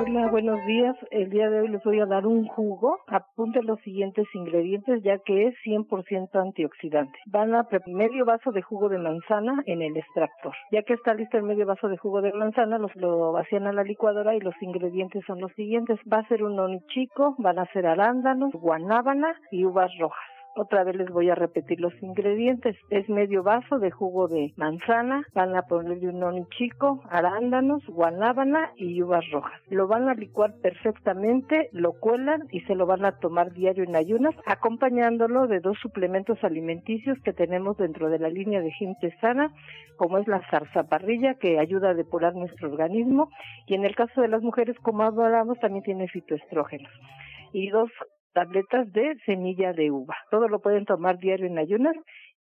Hola, 0.00 0.28
buenos 0.28 0.64
días. 0.64 0.94
El 1.10 1.28
día 1.28 1.50
de 1.50 1.58
hoy 1.58 1.68
les 1.68 1.82
voy 1.82 1.98
a 1.98 2.06
dar 2.06 2.24
un 2.24 2.46
jugo. 2.46 3.00
Apunte 3.08 3.60
los 3.64 3.80
siguientes 3.80 4.28
ingredientes 4.32 5.02
ya 5.02 5.18
que 5.18 5.48
es 5.48 5.56
100% 5.66 6.40
antioxidante. 6.40 7.18
Van 7.26 7.52
a 7.56 7.66
medio 7.86 8.24
vaso 8.24 8.52
de 8.52 8.62
jugo 8.62 8.88
de 8.88 8.98
manzana 8.98 9.60
en 9.66 9.82
el 9.82 9.96
extractor. 9.96 10.54
Ya 10.70 10.84
que 10.84 10.94
está 10.94 11.14
listo 11.14 11.36
el 11.36 11.42
medio 11.42 11.66
vaso 11.66 11.88
de 11.88 11.96
jugo 11.96 12.22
de 12.22 12.32
manzana, 12.32 12.78
los, 12.78 12.94
lo 12.94 13.32
vacían 13.32 13.66
a 13.66 13.72
la 13.72 13.82
licuadora 13.82 14.36
y 14.36 14.40
los 14.40 14.54
ingredientes 14.60 15.24
son 15.26 15.40
los 15.40 15.52
siguientes. 15.54 15.98
Va 16.10 16.18
a 16.18 16.28
ser 16.28 16.44
un 16.44 16.80
chico, 16.86 17.34
van 17.38 17.58
a 17.58 17.66
ser 17.72 17.84
arándanos, 17.86 18.52
guanábana 18.52 19.34
y 19.50 19.64
uvas 19.64 19.90
rojas. 19.98 20.37
Otra 20.60 20.82
vez 20.82 20.96
les 20.96 21.08
voy 21.08 21.30
a 21.30 21.36
repetir 21.36 21.80
los 21.80 21.94
ingredientes. 22.02 22.74
Es 22.90 23.08
medio 23.08 23.44
vaso 23.44 23.78
de 23.78 23.92
jugo 23.92 24.26
de 24.26 24.52
manzana, 24.56 25.22
van 25.32 25.54
a 25.54 25.62
ponerle 25.62 26.08
un 26.08 26.18
noni 26.18 26.44
chico, 26.46 27.00
arándanos, 27.10 27.86
guanábana 27.86 28.72
y 28.74 29.00
uvas 29.00 29.24
rojas. 29.30 29.60
Lo 29.68 29.86
van 29.86 30.08
a 30.08 30.14
licuar 30.14 30.54
perfectamente, 30.60 31.68
lo 31.70 31.92
cuelan 31.92 32.48
y 32.50 32.62
se 32.62 32.74
lo 32.74 32.86
van 32.86 33.04
a 33.04 33.20
tomar 33.20 33.52
diario 33.52 33.84
en 33.84 33.94
ayunas, 33.94 34.34
acompañándolo 34.46 35.46
de 35.46 35.60
dos 35.60 35.78
suplementos 35.78 36.42
alimenticios 36.42 37.16
que 37.22 37.32
tenemos 37.32 37.76
dentro 37.76 38.10
de 38.10 38.18
la 38.18 38.28
línea 38.28 38.60
de 38.60 38.72
gente 38.72 39.16
sana, 39.20 39.54
como 39.96 40.18
es 40.18 40.26
la 40.26 40.42
zarzaparrilla, 40.50 41.34
que 41.34 41.60
ayuda 41.60 41.90
a 41.90 41.94
depurar 41.94 42.34
nuestro 42.34 42.68
organismo, 42.68 43.30
y 43.68 43.74
en 43.74 43.84
el 43.84 43.94
caso 43.94 44.20
de 44.22 44.28
las 44.28 44.42
mujeres, 44.42 44.76
como 44.82 45.04
hablamos, 45.04 45.56
también 45.60 45.84
tiene 45.84 46.08
fitoestrógenos 46.08 46.90
y 47.52 47.70
dos 47.70 47.90
tabletas 48.32 48.90
de 48.92 49.16
semilla 49.26 49.72
de 49.72 49.90
uva. 49.90 50.16
Todo 50.30 50.48
lo 50.48 50.60
pueden 50.60 50.84
tomar 50.84 51.18
diario 51.18 51.46
en 51.46 51.58
ayunas 51.58 51.94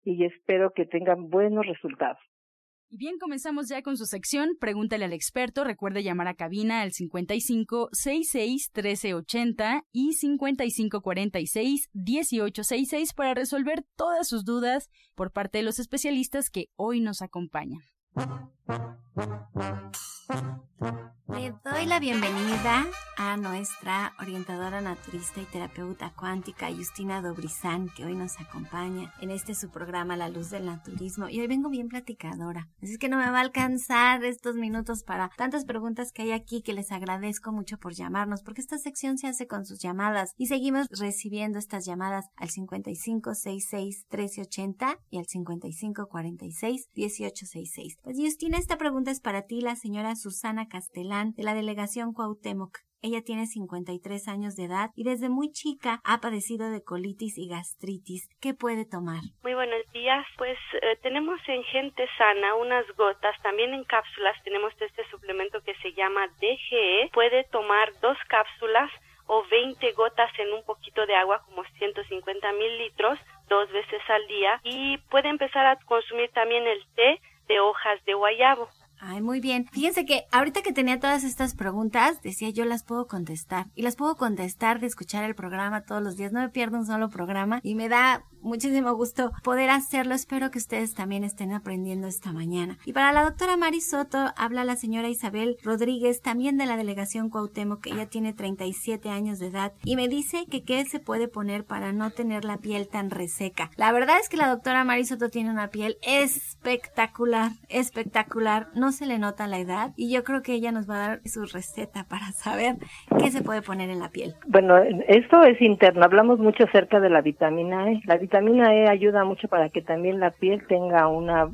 y 0.04 0.26
espero 0.26 0.72
que 0.76 0.86
tengan 0.86 1.30
buenos 1.30 1.66
resultados. 1.66 2.20
Y 2.90 2.98
bien, 2.98 3.18
comenzamos 3.20 3.68
ya 3.68 3.82
con 3.82 3.98
su 3.98 4.06
sección. 4.06 4.52
Pregúntale 4.60 5.04
al 5.04 5.12
experto. 5.12 5.66
Recuerde 5.66 6.04
llamar 6.04 6.30
a 6.30 6.36
cabina 6.36 6.82
al 6.82 6.94
55 6.94 7.90
66 7.92 8.72
1380 8.74 9.84
y 9.92 10.14
55 10.14 11.02
46 11.02 11.90
1866 11.94 13.14
para 13.14 13.34
resolver 13.34 13.84
todas 13.98 14.30
sus 14.30 14.46
dudas 14.46 14.90
por 15.16 15.34
parte 15.34 15.58
de 15.58 15.66
los 15.66 15.80
especialistas 15.80 16.50
que 16.50 16.68
hoy 16.78 17.02
nos 17.02 17.22
acompañan. 17.22 17.82
Le 20.30 21.54
doy 21.64 21.86
la 21.86 22.00
bienvenida 22.00 22.86
a 23.18 23.38
nuestra 23.38 24.14
orientadora 24.20 24.82
naturista 24.82 25.42
y 25.42 25.46
terapeuta 25.46 26.14
cuántica, 26.14 26.72
Justina 26.74 27.22
Dobrizán, 27.22 27.90
que 27.96 28.06
hoy 28.06 28.16
nos 28.16 28.40
acompaña 28.40 29.14
en 29.22 29.32
este 29.32 29.56
su 29.56 29.70
programa 29.70 30.18
La 30.18 30.30
Luz 30.30 30.50
del 30.50 30.66
Naturismo. 30.66 31.30
Y 31.30 31.40
hoy 31.40 31.48
vengo 31.48 31.70
bien 31.70 31.88
platicadora, 31.88 32.68
así 32.82 32.98
que 32.98 33.10
no 33.10 33.18
me 33.18 33.30
va 33.30 33.38
a 33.38 33.42
alcanzar 33.42 34.24
estos 34.24 34.56
minutos 34.56 35.04
para 35.04 35.30
tantas 35.38 35.66
preguntas 35.66 36.12
que 36.12 36.24
hay 36.24 36.32
aquí 36.32 36.62
que 36.62 36.74
les 36.74 36.92
agradezco 36.92 37.52
mucho 37.52 37.78
por 37.78 37.94
llamarnos, 37.94 38.44
porque 38.44 38.62
esta 38.62 38.78
sección 38.78 39.18
se 39.18 39.28
hace 39.28 39.48
con 39.48 39.66
sus 39.66 39.80
llamadas 39.80 40.34
y 40.38 40.48
seguimos 40.48 40.88
recibiendo 40.90 41.60
estas 41.60 41.86
llamadas 41.86 42.26
al 42.36 42.50
5566 42.50 44.06
1380 44.12 45.00
y 45.10 45.18
al 45.18 45.26
5546 45.28 46.90
1866. 46.96 47.98
Pues 48.04 48.18
Justina, 48.18 48.58
esta 48.58 48.78
pregunta 48.78 49.12
es 49.12 49.22
para 49.22 49.44
ti, 49.44 49.62
la 49.62 49.76
señora 49.76 50.16
Susana 50.18 50.68
Castellán 50.68 51.34
de 51.38 51.44
la 51.44 51.54
delegación 51.54 52.14
Cuauhtémoc. 52.14 52.80
Ella 53.02 53.22
tiene 53.22 53.46
53 53.46 54.28
años 54.28 54.56
de 54.56 54.66
edad 54.66 54.90
y 54.96 55.04
desde 55.04 55.30
muy 55.30 55.52
chica 55.52 56.02
ha 56.04 56.20
padecido 56.20 56.72
de 56.72 56.84
colitis 56.84 57.38
y 57.38 57.48
gastritis. 57.48 58.28
¿Qué 58.42 58.54
puede 58.56 58.86
tomar? 58.86 59.22
Muy 59.44 59.54
buenos 59.54 59.86
días. 59.94 60.26
Pues 60.38 60.58
eh, 60.82 60.98
tenemos 61.04 61.40
en 61.48 61.64
gente 61.66 62.08
sana 62.18 62.56
unas 62.56 62.86
gotas, 62.98 63.36
también 63.44 63.74
en 63.74 63.84
cápsulas 63.84 64.36
tenemos 64.44 64.74
este 64.82 65.08
suplemento 65.10 65.62
que 65.62 65.76
se 65.76 65.94
llama 65.94 66.28
DGE. 66.40 67.12
Puede 67.14 67.44
tomar 67.46 67.92
dos 68.02 68.18
cápsulas 68.28 68.90
o 69.28 69.44
20 69.50 69.92
gotas 69.92 70.32
en 70.40 70.54
un 70.54 70.64
poquito 70.64 71.06
de 71.06 71.16
agua 71.16 71.44
como 71.46 71.64
150 71.78 72.52
mil 72.54 72.78
litros 72.80 73.20
dos 73.48 73.72
veces 73.72 74.02
al 74.10 74.26
día 74.28 74.60
y 74.64 74.98
puede 75.10 75.30
empezar 75.30 75.66
a 75.66 75.78
consumir 75.86 76.32
también 76.32 76.66
el 76.66 76.84
té 76.96 77.22
de 77.48 77.60
hojas 77.60 78.04
de 78.06 78.14
guayabo. 78.14 78.70
Ay, 79.00 79.22
muy 79.22 79.40
bien. 79.40 79.68
Fíjense 79.72 80.06
que 80.06 80.26
ahorita 80.32 80.64
que 80.64 80.74
tenía 80.74 81.00
todas 81.00 81.24
estas 81.24 81.54
preguntas, 81.54 82.22
decía 82.22 82.50
yo 82.50 82.66
las 82.66 82.84
puedo 82.84 83.08
contestar. 83.08 83.68
Y 83.76 83.84
las 83.84 83.96
puedo 83.96 84.16
contestar 84.16 84.80
de 84.80 84.88
escuchar 84.88 85.24
el 85.24 85.36
programa 85.36 85.82
todos 85.82 86.02
los 86.02 86.18
días. 86.18 86.32
No 86.32 86.40
me 86.40 86.50
pierdo 86.50 86.78
un 86.78 86.86
solo 86.86 87.10
programa. 87.10 87.60
Y 87.64 87.76
me 87.76 87.90
da 87.90 88.26
muchísimo 88.42 88.94
gusto 88.94 89.32
poder 89.44 89.70
hacerlo. 89.70 90.16
Espero 90.16 90.52
que 90.52 90.58
ustedes 90.58 90.94
también 90.94 91.24
estén 91.24 91.54
aprendiendo 91.54 92.08
esta 92.08 92.32
mañana. 92.32 92.78
Y 92.86 92.94
para 92.94 93.12
la 93.12 93.24
doctora 93.24 93.58
Mari 93.58 93.82
Soto, 93.82 94.18
habla 94.36 94.64
la 94.64 94.76
señora 94.76 95.10
Isabel 95.10 95.58
Rodríguez, 95.64 96.22
también 96.22 96.58
de 96.58 96.66
la 96.66 96.78
delegación 96.78 97.30
Cuauhtémoc, 97.30 97.82
que 97.82 97.92
ella 97.92 98.08
tiene 98.08 98.34
37 98.34 99.10
años 99.10 99.40
de 99.40 99.48
edad. 99.48 99.74
Y 99.84 99.96
me 99.96 100.08
dice 100.08 100.46
que 100.50 100.64
qué 100.64 100.86
se 100.86 101.00
puede 101.00 101.28
poner 101.28 101.66
para 101.66 101.92
no 101.92 102.12
tener 102.12 102.46
la 102.46 102.58
piel 102.58 102.88
tan 102.88 103.10
reseca. 103.10 103.70
La 103.76 103.92
verdad 103.92 104.18
es 104.22 104.30
que 104.30 104.38
la 104.38 104.50
doctora 104.50 104.84
Mari 104.84 105.06
Soto 105.06 105.30
tiene 105.30 105.52
una 105.52 105.70
piel 105.70 105.98
espectacular, 106.02 107.52
espectacular. 107.70 108.70
No 108.76 108.92
se 108.92 109.06
le 109.06 109.20
nota 109.20 109.48
la 109.48 109.60
edad. 109.60 109.94
Y 109.96 110.12
yo 110.12 110.24
creo 110.24 110.42
que 110.42 110.54
ella 110.54 110.72
nos 110.72 110.90
va 110.90 110.96
a 110.96 111.08
dar 111.08 111.22
su 111.26 111.46
receta 111.46 112.06
para 112.06 112.32
saber 112.32 112.78
qué 113.20 113.32
se 113.32 113.42
puede 113.42 113.62
poner 113.62 113.90
en 113.90 114.00
la 114.00 114.10
piel. 114.10 114.36
Bueno, 114.48 114.78
esto 115.08 115.44
es 115.44 115.62
interno. 115.62 116.04
Hablamos 116.04 116.40
mucho 116.40 116.64
acerca 116.64 117.00
de 117.00 117.10
la 117.10 117.22
vitamina 117.22 117.92
E. 117.92 118.02
La 118.06 118.18
vitamina 118.18 118.37
E 118.40 118.90
ayuda 118.90 119.24
mucho 119.24 119.48
para 119.48 119.70
que 119.70 119.82
también 119.82 120.20
la 120.20 120.32
piel 120.32 120.66
tenga 120.68 121.08
una, 121.08 121.50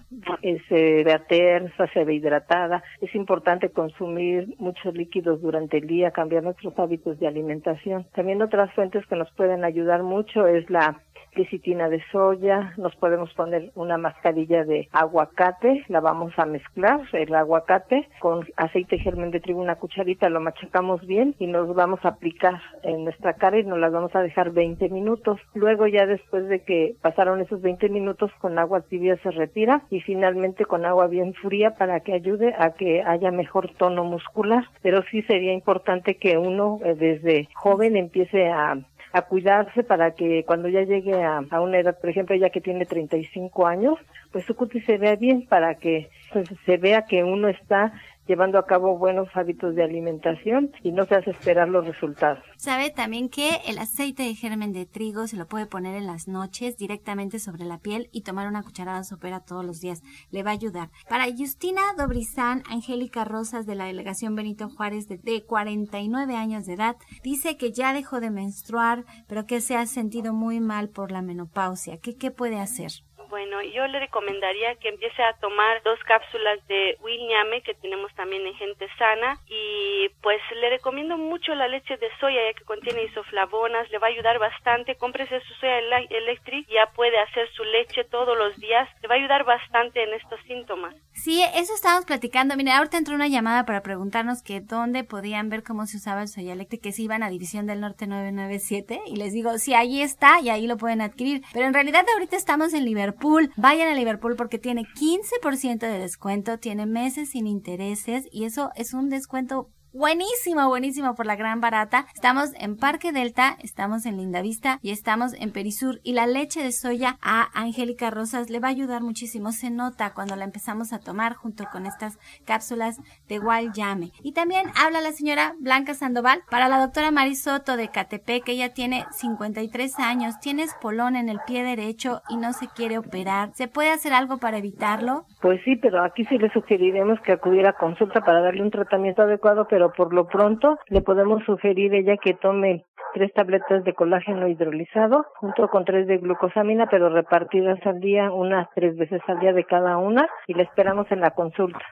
se 0.67 1.03
vea 1.03 1.19
tersa, 1.19 1.87
se 1.93 2.03
ve 2.03 2.15
hidratada. 2.15 2.83
Es 3.01 3.15
importante 3.15 3.69
consumir 3.69 4.53
muchos 4.59 4.93
líquidos 4.93 5.41
durante 5.41 5.77
el 5.77 5.87
día, 5.87 6.11
cambiar 6.11 6.43
nuestros 6.43 6.77
hábitos 6.77 7.19
de 7.19 7.27
alimentación. 7.27 8.05
También 8.13 8.41
otras 8.41 8.73
fuentes 8.73 9.05
que 9.07 9.15
nos 9.15 9.31
pueden 9.31 9.63
ayudar 9.63 10.03
mucho 10.03 10.45
es 10.47 10.69
la 10.69 10.99
licitina 11.35 11.89
de 11.89 12.03
soya, 12.11 12.73
nos 12.77 12.95
podemos 12.95 13.33
poner 13.33 13.71
una 13.75 13.97
mascarilla 13.97 14.63
de 14.63 14.87
aguacate, 14.91 15.83
la 15.87 15.99
vamos 15.99 16.33
a 16.37 16.45
mezclar, 16.45 17.01
el 17.13 17.33
aguacate 17.33 18.07
con 18.19 18.45
aceite 18.57 18.97
germen 18.99 19.31
de 19.31 19.39
trigo, 19.39 19.61
una 19.61 19.75
cucharita, 19.75 20.29
lo 20.29 20.39
machacamos 20.39 21.05
bien 21.05 21.35
y 21.39 21.47
nos 21.47 21.73
vamos 21.75 21.99
a 22.03 22.09
aplicar 22.09 22.61
en 22.83 23.03
nuestra 23.03 23.33
cara 23.33 23.59
y 23.59 23.63
nos 23.63 23.79
las 23.79 23.91
vamos 23.91 24.15
a 24.15 24.21
dejar 24.21 24.51
20 24.51 24.89
minutos. 24.89 25.39
Luego 25.53 25.87
ya 25.87 26.05
después 26.05 26.47
de 26.47 26.61
que 26.61 26.95
pasaron 27.01 27.41
esos 27.41 27.61
20 27.61 27.89
minutos 27.89 28.31
con 28.39 28.59
agua 28.59 28.81
tibia 28.81 29.17
se 29.17 29.31
retira 29.31 29.83
y 29.89 30.01
finalmente 30.01 30.65
con 30.65 30.85
agua 30.85 31.07
bien 31.07 31.33
fría 31.33 31.71
para 31.71 31.99
que 32.01 32.13
ayude 32.13 32.53
a 32.57 32.71
que 32.71 33.01
haya 33.03 33.31
mejor 33.31 33.71
tono 33.77 34.03
muscular. 34.03 34.65
Pero 34.81 35.03
sí 35.09 35.21
sería 35.23 35.53
importante 35.53 36.15
que 36.15 36.37
uno 36.37 36.79
eh, 36.83 36.95
desde 36.95 37.49
joven 37.53 37.95
empiece 37.95 38.49
a 38.49 38.77
a 39.13 39.21
cuidarse 39.21 39.83
para 39.83 40.11
que 40.15 40.43
cuando 40.43 40.67
ya 40.67 40.81
llegue 40.81 41.23
a, 41.23 41.39
una 41.61 41.77
edad, 41.77 41.99
por 41.99 42.09
ejemplo, 42.09 42.35
ella 42.35 42.49
que 42.49 42.61
tiene 42.61 42.87
35 42.87 43.67
años, 43.67 43.99
pues 44.31 44.43
su 44.45 44.55
cutis 44.55 44.83
se 44.85 44.97
vea 44.97 45.15
bien 45.15 45.45
para 45.45 45.75
que 45.75 46.09
pues, 46.31 46.49
se 46.65 46.77
vea 46.77 47.05
que 47.05 47.23
uno 47.23 47.47
está 47.47 47.93
llevando 48.27 48.57
a 48.57 48.65
cabo 48.65 48.97
buenos 48.97 49.27
hábitos 49.33 49.75
de 49.75 49.83
alimentación 49.83 50.71
y 50.83 50.91
no 50.91 51.05
se 51.05 51.15
hace 51.15 51.31
esperar 51.31 51.69
los 51.69 51.85
resultados. 51.85 52.43
Sabe 52.57 52.89
también 52.89 53.29
que 53.29 53.61
el 53.67 53.77
aceite 53.77 54.23
de 54.23 54.35
germen 54.35 54.73
de 54.73 54.85
trigo 54.85 55.27
se 55.27 55.37
lo 55.37 55.47
puede 55.47 55.65
poner 55.65 55.95
en 55.95 56.07
las 56.07 56.27
noches 56.27 56.77
directamente 56.77 57.39
sobre 57.39 57.65
la 57.65 57.79
piel 57.79 58.09
y 58.11 58.21
tomar 58.21 58.47
una 58.47 58.63
cucharada 58.63 59.03
sopera 59.03 59.41
todos 59.41 59.65
los 59.65 59.79
días. 59.79 60.01
Le 60.31 60.43
va 60.43 60.51
a 60.51 60.53
ayudar. 60.53 60.89
Para 61.09 61.25
Justina 61.35 61.81
Dobrizán, 61.97 62.63
Angélica 62.69 63.25
Rosas 63.25 63.65
de 63.65 63.75
la 63.75 63.85
delegación 63.85 64.35
Benito 64.35 64.69
Juárez 64.69 65.07
de, 65.07 65.17
de 65.17 65.43
49 65.43 66.35
años 66.35 66.65
de 66.65 66.73
edad, 66.73 66.95
dice 67.23 67.57
que 67.57 67.71
ya 67.71 67.93
dejó 67.93 68.19
de 68.19 68.31
menstruar, 68.31 69.05
pero 69.27 69.45
que 69.45 69.61
se 69.61 69.75
ha 69.75 69.85
sentido 69.85 70.33
muy 70.33 70.59
mal 70.59 70.89
por 70.89 71.11
la 71.11 71.21
menopausia. 71.21 71.97
¿Qué, 71.97 72.15
qué 72.15 72.31
puede 72.31 72.59
hacer? 72.59 72.91
Bueno, 73.29 73.61
yo 73.61 73.87
le 73.87 73.99
recomendaría 73.99 74.75
que 74.75 74.89
empiece 74.89 75.23
a 75.23 75.33
tomar 75.33 75.81
dos 75.83 75.99
cápsulas 76.05 76.65
de 76.67 76.97
Williame 77.01 77.61
que 77.61 77.73
tenemos 77.75 78.13
también 78.15 78.45
en 78.45 78.55
gente 78.55 78.87
sana 78.97 79.39
y 79.47 80.09
pues 80.21 80.39
le 80.59 80.69
recomiendo 80.69 81.17
mucho 81.17 81.55
la 81.55 81.67
leche 81.67 81.97
de 81.97 82.09
soya 82.19 82.41
ya 82.47 82.53
que 82.53 82.65
contiene 82.65 83.03
isoflavonas, 83.03 83.89
le 83.89 83.97
va 83.97 84.07
a 84.07 84.09
ayudar 84.11 84.39
bastante. 84.39 84.95
Cómprese 84.95 85.41
su 85.41 85.53
soya 85.55 85.79
electric, 86.09 86.67
ya 86.67 86.91
puede 86.95 87.19
hacer 87.19 87.49
su 87.53 87.63
leche 87.63 88.03
todos 88.05 88.37
los 88.37 88.55
días, 88.57 88.87
le 89.01 89.07
va 89.07 89.15
a 89.15 89.17
ayudar 89.17 89.43
bastante 89.43 90.03
en 90.03 90.13
estos 90.13 90.39
síntomas. 90.47 90.95
Sí, 91.13 91.43
eso 91.55 91.73
estábamos 91.73 92.05
platicando. 92.05 92.55
Mira, 92.55 92.77
ahorita 92.77 92.97
entró 92.97 93.15
una 93.15 93.27
llamada 93.27 93.65
para 93.65 93.81
preguntarnos 93.81 94.43
que 94.43 94.61
dónde 94.61 95.03
podían 95.03 95.49
ver 95.49 95.63
cómo 95.63 95.85
se 95.85 95.97
usaba 95.97 96.21
el 96.21 96.27
soya 96.27 96.53
electric, 96.53 96.81
que 96.81 96.91
se 96.91 97.03
iban 97.03 97.23
a 97.23 97.29
División 97.29 97.65
del 97.65 97.81
Norte 97.81 98.07
997 98.07 99.01
y 99.07 99.15
les 99.15 99.33
digo, 99.33 99.57
sí, 99.57 99.73
ahí 99.73 100.01
está 100.01 100.39
y 100.41 100.49
ahí 100.49 100.67
lo 100.67 100.77
pueden 100.77 101.01
adquirir. 101.01 101.43
Pero 101.53 101.65
en 101.65 101.73
realidad 101.73 102.05
ahorita 102.13 102.35
estamos 102.35 102.73
en 102.73 102.85
Liverpool 102.85 103.22
Vayan 103.55 103.89
a 103.89 103.95
Liverpool 103.95 104.35
porque 104.35 104.59
tiene 104.59 104.83
15% 104.83 105.79
de 105.79 105.99
descuento, 105.99 106.59
tiene 106.59 106.85
meses 106.85 107.31
sin 107.31 107.47
intereses 107.47 108.27
y 108.31 108.43
eso 108.43 108.71
es 108.75 108.93
un 108.93 109.09
descuento 109.09 109.69
buenísimo, 109.93 110.67
buenísimo 110.67 111.15
por 111.15 111.25
la 111.25 111.35
gran 111.35 111.61
barata. 111.61 112.05
Estamos 112.13 112.51
en 112.59 112.77
Parque 112.77 113.11
Delta, 113.11 113.55
estamos 113.61 114.05
en 114.05 114.17
Lindavista 114.17 114.79
y 114.81 114.91
estamos 114.91 115.33
en 115.33 115.51
Perisur. 115.51 115.99
Y 116.03 116.13
la 116.13 116.27
leche 116.27 116.63
de 116.63 116.71
soya 116.71 117.17
a 117.21 117.47
Angélica 117.53 118.09
Rosas 118.09 118.49
le 118.49 118.59
va 118.59 118.67
a 118.67 118.71
ayudar 118.71 119.01
muchísimo. 119.01 119.51
Se 119.51 119.69
nota 119.69 120.13
cuando 120.13 120.35
la 120.35 120.45
empezamos 120.45 120.93
a 120.93 120.99
tomar 120.99 121.35
junto 121.35 121.65
con 121.71 121.85
estas 121.85 122.17
cápsulas 122.45 122.99
de 123.29 123.39
Wild 123.39 123.73
Yame. 123.73 124.11
Y 124.23 124.33
también 124.33 124.65
habla 124.75 125.01
la 125.01 125.11
señora 125.11 125.53
Blanca 125.59 125.93
Sandoval 125.93 126.41
para 126.49 126.67
la 126.67 126.79
doctora 126.79 127.11
Marisoto 127.11 127.77
de 127.77 127.89
Catepec, 127.89 128.43
que 128.43 128.53
ella 128.53 128.73
tiene 128.73 129.05
53 129.11 129.99
años, 129.99 130.39
tiene 130.39 130.63
espolón 130.63 131.15
en 131.15 131.29
el 131.29 131.39
pie 131.45 131.63
derecho 131.63 132.21
y 132.29 132.37
no 132.37 132.53
se 132.53 132.67
quiere 132.67 132.97
operar. 132.97 133.51
¿Se 133.53 133.67
puede 133.67 133.91
hacer 133.91 134.13
algo 134.13 134.37
para 134.37 134.57
evitarlo? 134.57 135.25
Pues 135.41 135.61
sí, 135.63 135.75
pero 135.75 136.03
aquí 136.03 136.25
sí 136.25 136.37
le 136.37 136.51
sugeriremos 136.51 137.19
que 137.21 137.33
acudiera 137.33 137.71
a 137.71 137.73
consulta 137.73 138.21
para 138.21 138.41
darle 138.41 138.63
un 138.63 138.71
tratamiento 138.71 139.21
adecuado, 139.21 139.67
pero 139.69 139.82
por 139.91 140.13
lo 140.13 140.27
pronto 140.27 140.77
le 140.87 141.01
podemos 141.01 141.43
sugerir 141.43 141.93
ella 141.93 142.17
que 142.17 142.33
tome 142.33 142.85
tres 143.13 143.31
tabletas 143.33 143.83
de 143.83 143.93
colágeno 143.93 144.47
hidrolizado 144.47 145.25
junto 145.35 145.67
con 145.67 145.85
tres 145.85 146.07
de 146.07 146.17
glucosamina, 146.17 146.87
pero 146.87 147.09
repartidas 147.09 147.79
al 147.85 147.99
día, 147.99 148.31
unas 148.31 148.67
tres 148.73 148.97
veces 148.97 149.21
al 149.27 149.39
día 149.39 149.53
de 149.53 149.65
cada 149.65 149.97
una, 149.97 150.27
y 150.47 150.53
la 150.53 150.63
esperamos 150.63 151.09
en 151.11 151.21
la 151.21 151.31
consulta. 151.31 151.85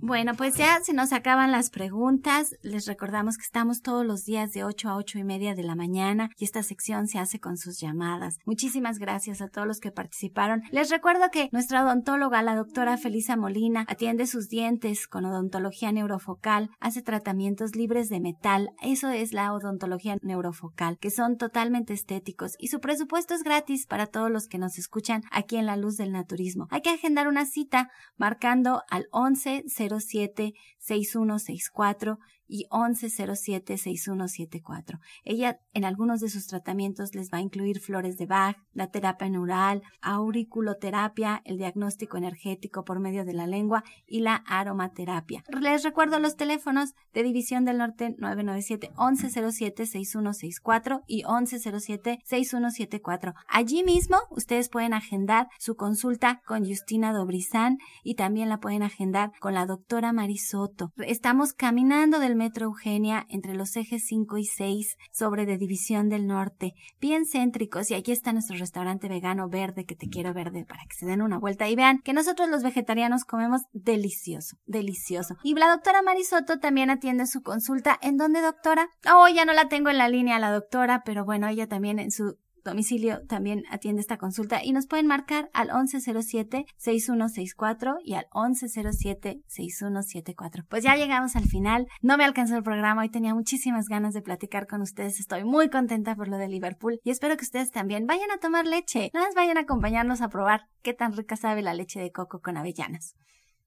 Bueno, 0.00 0.34
pues 0.34 0.56
ya 0.56 0.78
se 0.82 0.92
nos 0.92 1.12
acaban 1.12 1.52
las 1.52 1.70
preguntas. 1.70 2.54
Les 2.62 2.86
recordamos 2.86 3.36
que 3.36 3.44
estamos 3.44 3.82
todos 3.82 4.04
los 4.04 4.24
días 4.24 4.52
de 4.52 4.62
8 4.62 4.90
a 4.90 4.96
8 4.96 5.18
y 5.18 5.24
media 5.24 5.54
de 5.54 5.62
la 5.62 5.74
mañana 5.74 6.30
y 6.36 6.44
esta 6.44 6.62
sección 6.62 7.08
se 7.08 7.18
hace 7.18 7.40
con 7.40 7.56
sus 7.56 7.80
llamadas. 7.80 8.38
Muchísimas 8.44 8.98
gracias 8.98 9.40
a 9.40 9.48
todos 9.48 9.66
los 9.66 9.80
que 9.80 9.90
participaron. 9.90 10.62
Les 10.70 10.90
recuerdo 10.90 11.30
que 11.32 11.48
nuestra 11.50 11.82
odontóloga, 11.82 12.42
la 12.42 12.54
doctora 12.54 12.98
Felisa 12.98 13.36
Molina, 13.36 13.84
atiende 13.88 14.26
sus 14.26 14.48
dientes 14.48 15.08
con 15.08 15.24
odontología 15.24 15.90
neurofocal, 15.92 16.70
hace 16.78 17.02
tratamientos 17.02 17.74
libres 17.74 18.08
de 18.08 18.20
metal. 18.20 18.70
Eso 18.82 19.08
es 19.08 19.32
la 19.32 19.52
odontología 19.52 20.18
neurofocal, 20.22 20.98
que 20.98 21.10
son 21.10 21.36
totalmente 21.36 21.94
estéticos 21.94 22.52
y 22.58 22.68
su 22.68 22.80
presupuesto 22.80 23.34
es 23.34 23.42
gratis 23.42 23.86
para 23.86 24.06
todos 24.06 24.30
los 24.30 24.46
que 24.46 24.58
nos 24.58 24.78
escuchan 24.78 25.22
aquí 25.30 25.56
en 25.56 25.66
la 25.66 25.76
luz 25.76 25.96
del 25.96 26.12
naturismo. 26.12 26.68
Hay 26.70 26.82
que 26.82 26.90
agendar 26.90 27.28
una 27.28 27.46
cita 27.46 27.88
marcando 28.16 28.82
al 28.90 29.06
11 29.10 29.64
07 29.76 30.52
6164 30.78 32.18
y 32.48 32.66
1107-6174. 32.70 34.98
Ella 35.24 35.60
en 35.72 35.84
algunos 35.84 36.20
de 36.20 36.28
sus 36.28 36.46
tratamientos 36.46 37.14
les 37.14 37.32
va 37.32 37.38
a 37.38 37.42
incluir 37.42 37.80
flores 37.80 38.16
de 38.16 38.26
Bach, 38.26 38.56
la 38.72 38.90
terapia 38.90 39.28
neural, 39.28 39.82
auriculoterapia, 40.00 41.42
el 41.44 41.58
diagnóstico 41.58 42.16
energético 42.16 42.84
por 42.84 43.00
medio 43.00 43.24
de 43.24 43.32
la 43.32 43.46
lengua 43.46 43.84
y 44.06 44.20
la 44.20 44.36
aromaterapia. 44.46 45.42
Les 45.60 45.82
recuerdo 45.82 46.18
los 46.18 46.36
teléfonos 46.36 46.94
de 47.12 47.22
División 47.22 47.64
del 47.64 47.78
Norte 47.78 48.14
997-1107-6164 48.16 51.02
y 51.06 51.22
1107-6174. 51.24 53.34
Allí 53.48 53.84
mismo 53.84 54.18
ustedes 54.30 54.68
pueden 54.68 54.92
agendar 54.94 55.48
su 55.58 55.76
consulta 55.76 56.40
con 56.46 56.64
Justina 56.64 57.12
Dobrizán 57.12 57.78
y 58.02 58.14
también 58.14 58.48
la 58.48 58.60
pueden 58.60 58.82
agendar 58.82 59.32
con 59.40 59.54
la 59.54 59.66
doctora 59.66 60.12
Marisoto. 60.12 60.92
Estamos 60.98 61.52
caminando 61.52 62.18
del 62.18 62.35
Metro 62.36 62.66
Eugenia 62.66 63.26
entre 63.28 63.54
los 63.54 63.76
ejes 63.76 64.04
5 64.06 64.38
y 64.38 64.44
6 64.44 64.96
sobre 65.12 65.46
de 65.46 65.58
División 65.58 66.08
del 66.08 66.26
Norte, 66.26 66.74
bien 67.00 67.24
céntricos 67.26 67.90
y 67.90 67.94
aquí 67.94 68.12
está 68.12 68.32
nuestro 68.32 68.56
restaurante 68.56 69.08
vegano 69.08 69.48
verde 69.48 69.84
que 69.84 69.96
te 69.96 70.08
quiero 70.08 70.32
verde 70.32 70.64
para 70.64 70.82
que 70.84 70.96
se 70.96 71.06
den 71.06 71.22
una 71.22 71.38
vuelta 71.38 71.68
y 71.68 71.76
vean 71.76 72.00
que 72.04 72.12
nosotros 72.12 72.48
los 72.48 72.62
vegetarianos 72.62 73.24
comemos 73.24 73.62
delicioso, 73.72 74.56
delicioso. 74.66 75.36
Y 75.42 75.54
la 75.54 75.68
doctora 75.68 76.02
Marisoto 76.02 76.58
también 76.58 76.90
atiende 76.90 77.26
su 77.26 77.42
consulta. 77.42 77.98
¿En 78.02 78.16
dónde, 78.16 78.40
doctora? 78.40 78.88
Oh, 79.12 79.28
ya 79.28 79.44
no 79.44 79.52
la 79.52 79.68
tengo 79.68 79.90
en 79.90 79.98
la 79.98 80.08
línea 80.08 80.38
la 80.38 80.52
doctora, 80.52 81.02
pero 81.04 81.24
bueno, 81.24 81.48
ella 81.48 81.66
también 81.66 81.98
en 81.98 82.10
su 82.10 82.36
domicilio 82.66 83.22
también 83.26 83.64
atiende 83.70 84.02
esta 84.02 84.18
consulta 84.18 84.62
y 84.62 84.72
nos 84.72 84.86
pueden 84.86 85.06
marcar 85.06 85.48
al 85.54 85.70
1107-6164 85.70 87.96
y 88.04 88.12
al 88.14 88.26
1107-6174. 88.30 90.66
Pues 90.68 90.84
ya 90.84 90.96
llegamos 90.96 91.34
al 91.36 91.44
final. 91.44 91.86
No 92.02 92.18
me 92.18 92.24
alcanzó 92.24 92.56
el 92.56 92.62
programa. 92.62 93.00
Hoy 93.00 93.08
tenía 93.08 93.34
muchísimas 93.34 93.88
ganas 93.88 94.12
de 94.12 94.20
platicar 94.20 94.66
con 94.66 94.82
ustedes. 94.82 95.18
Estoy 95.18 95.44
muy 95.44 95.70
contenta 95.70 96.14
por 96.14 96.28
lo 96.28 96.36
de 96.36 96.48
Liverpool 96.48 97.00
y 97.02 97.10
espero 97.10 97.38
que 97.38 97.44
ustedes 97.44 97.70
también 97.70 98.06
vayan 98.06 98.30
a 98.30 98.36
tomar 98.38 98.66
leche. 98.66 99.10
No 99.14 99.20
más 99.20 99.34
vayan 99.34 99.56
a 99.56 99.62
acompañarnos 99.62 100.20
a 100.20 100.28
probar 100.28 100.66
qué 100.82 100.92
tan 100.92 101.16
rica 101.16 101.36
sabe 101.36 101.62
la 101.62 101.72
leche 101.72 102.00
de 102.00 102.12
coco 102.12 102.40
con 102.40 102.58
avellanas. 102.58 103.14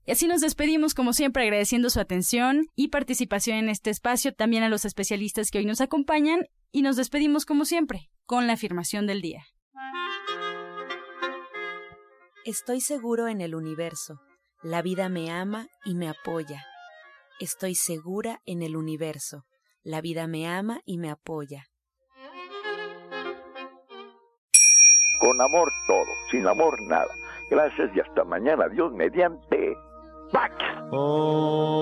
Y 0.05 0.12
así 0.12 0.27
nos 0.27 0.41
despedimos 0.41 0.93
como 0.93 1.13
siempre 1.13 1.41
agradeciendo 1.43 1.89
su 1.89 1.99
atención 1.99 2.67
y 2.75 2.89
participación 2.89 3.57
en 3.57 3.69
este 3.69 3.89
espacio, 3.89 4.33
también 4.33 4.62
a 4.63 4.69
los 4.69 4.85
especialistas 4.85 5.49
que 5.51 5.57
hoy 5.59 5.65
nos 5.65 5.81
acompañan 5.81 6.45
y 6.71 6.81
nos 6.81 6.95
despedimos 6.95 7.45
como 7.45 7.65
siempre 7.65 8.09
con 8.29 8.45
la 8.45 8.53
afirmación 8.53 9.07
del 9.07 9.21
día. 9.21 9.41
Estoy 12.45 12.79
seguro 12.79 13.27
en 13.27 13.41
el 13.41 13.55
universo. 13.55 14.21
La 14.61 14.83
vida 14.83 15.09
me 15.09 15.31
ama 15.31 15.65
y 15.83 15.95
me 15.95 16.07
apoya. 16.07 16.63
Estoy 17.39 17.73
segura 17.73 18.39
en 18.45 18.61
el 18.61 18.77
universo. 18.77 19.45
La 19.81 20.01
vida 20.01 20.27
me 20.27 20.47
ama 20.47 20.81
y 20.85 20.99
me 20.99 21.09
apoya. 21.09 21.65
Con 25.19 25.41
amor 25.41 25.71
todo, 25.87 26.05
sin 26.29 26.45
amor 26.47 26.79
nada. 26.83 27.09
Gracias 27.49 27.89
y 27.95 27.99
hasta 27.99 28.23
mañana. 28.25 28.67
Dios 28.67 28.93
mediante. 28.93 29.75
¡Pax! 30.31 30.53
Oh. 30.91 31.79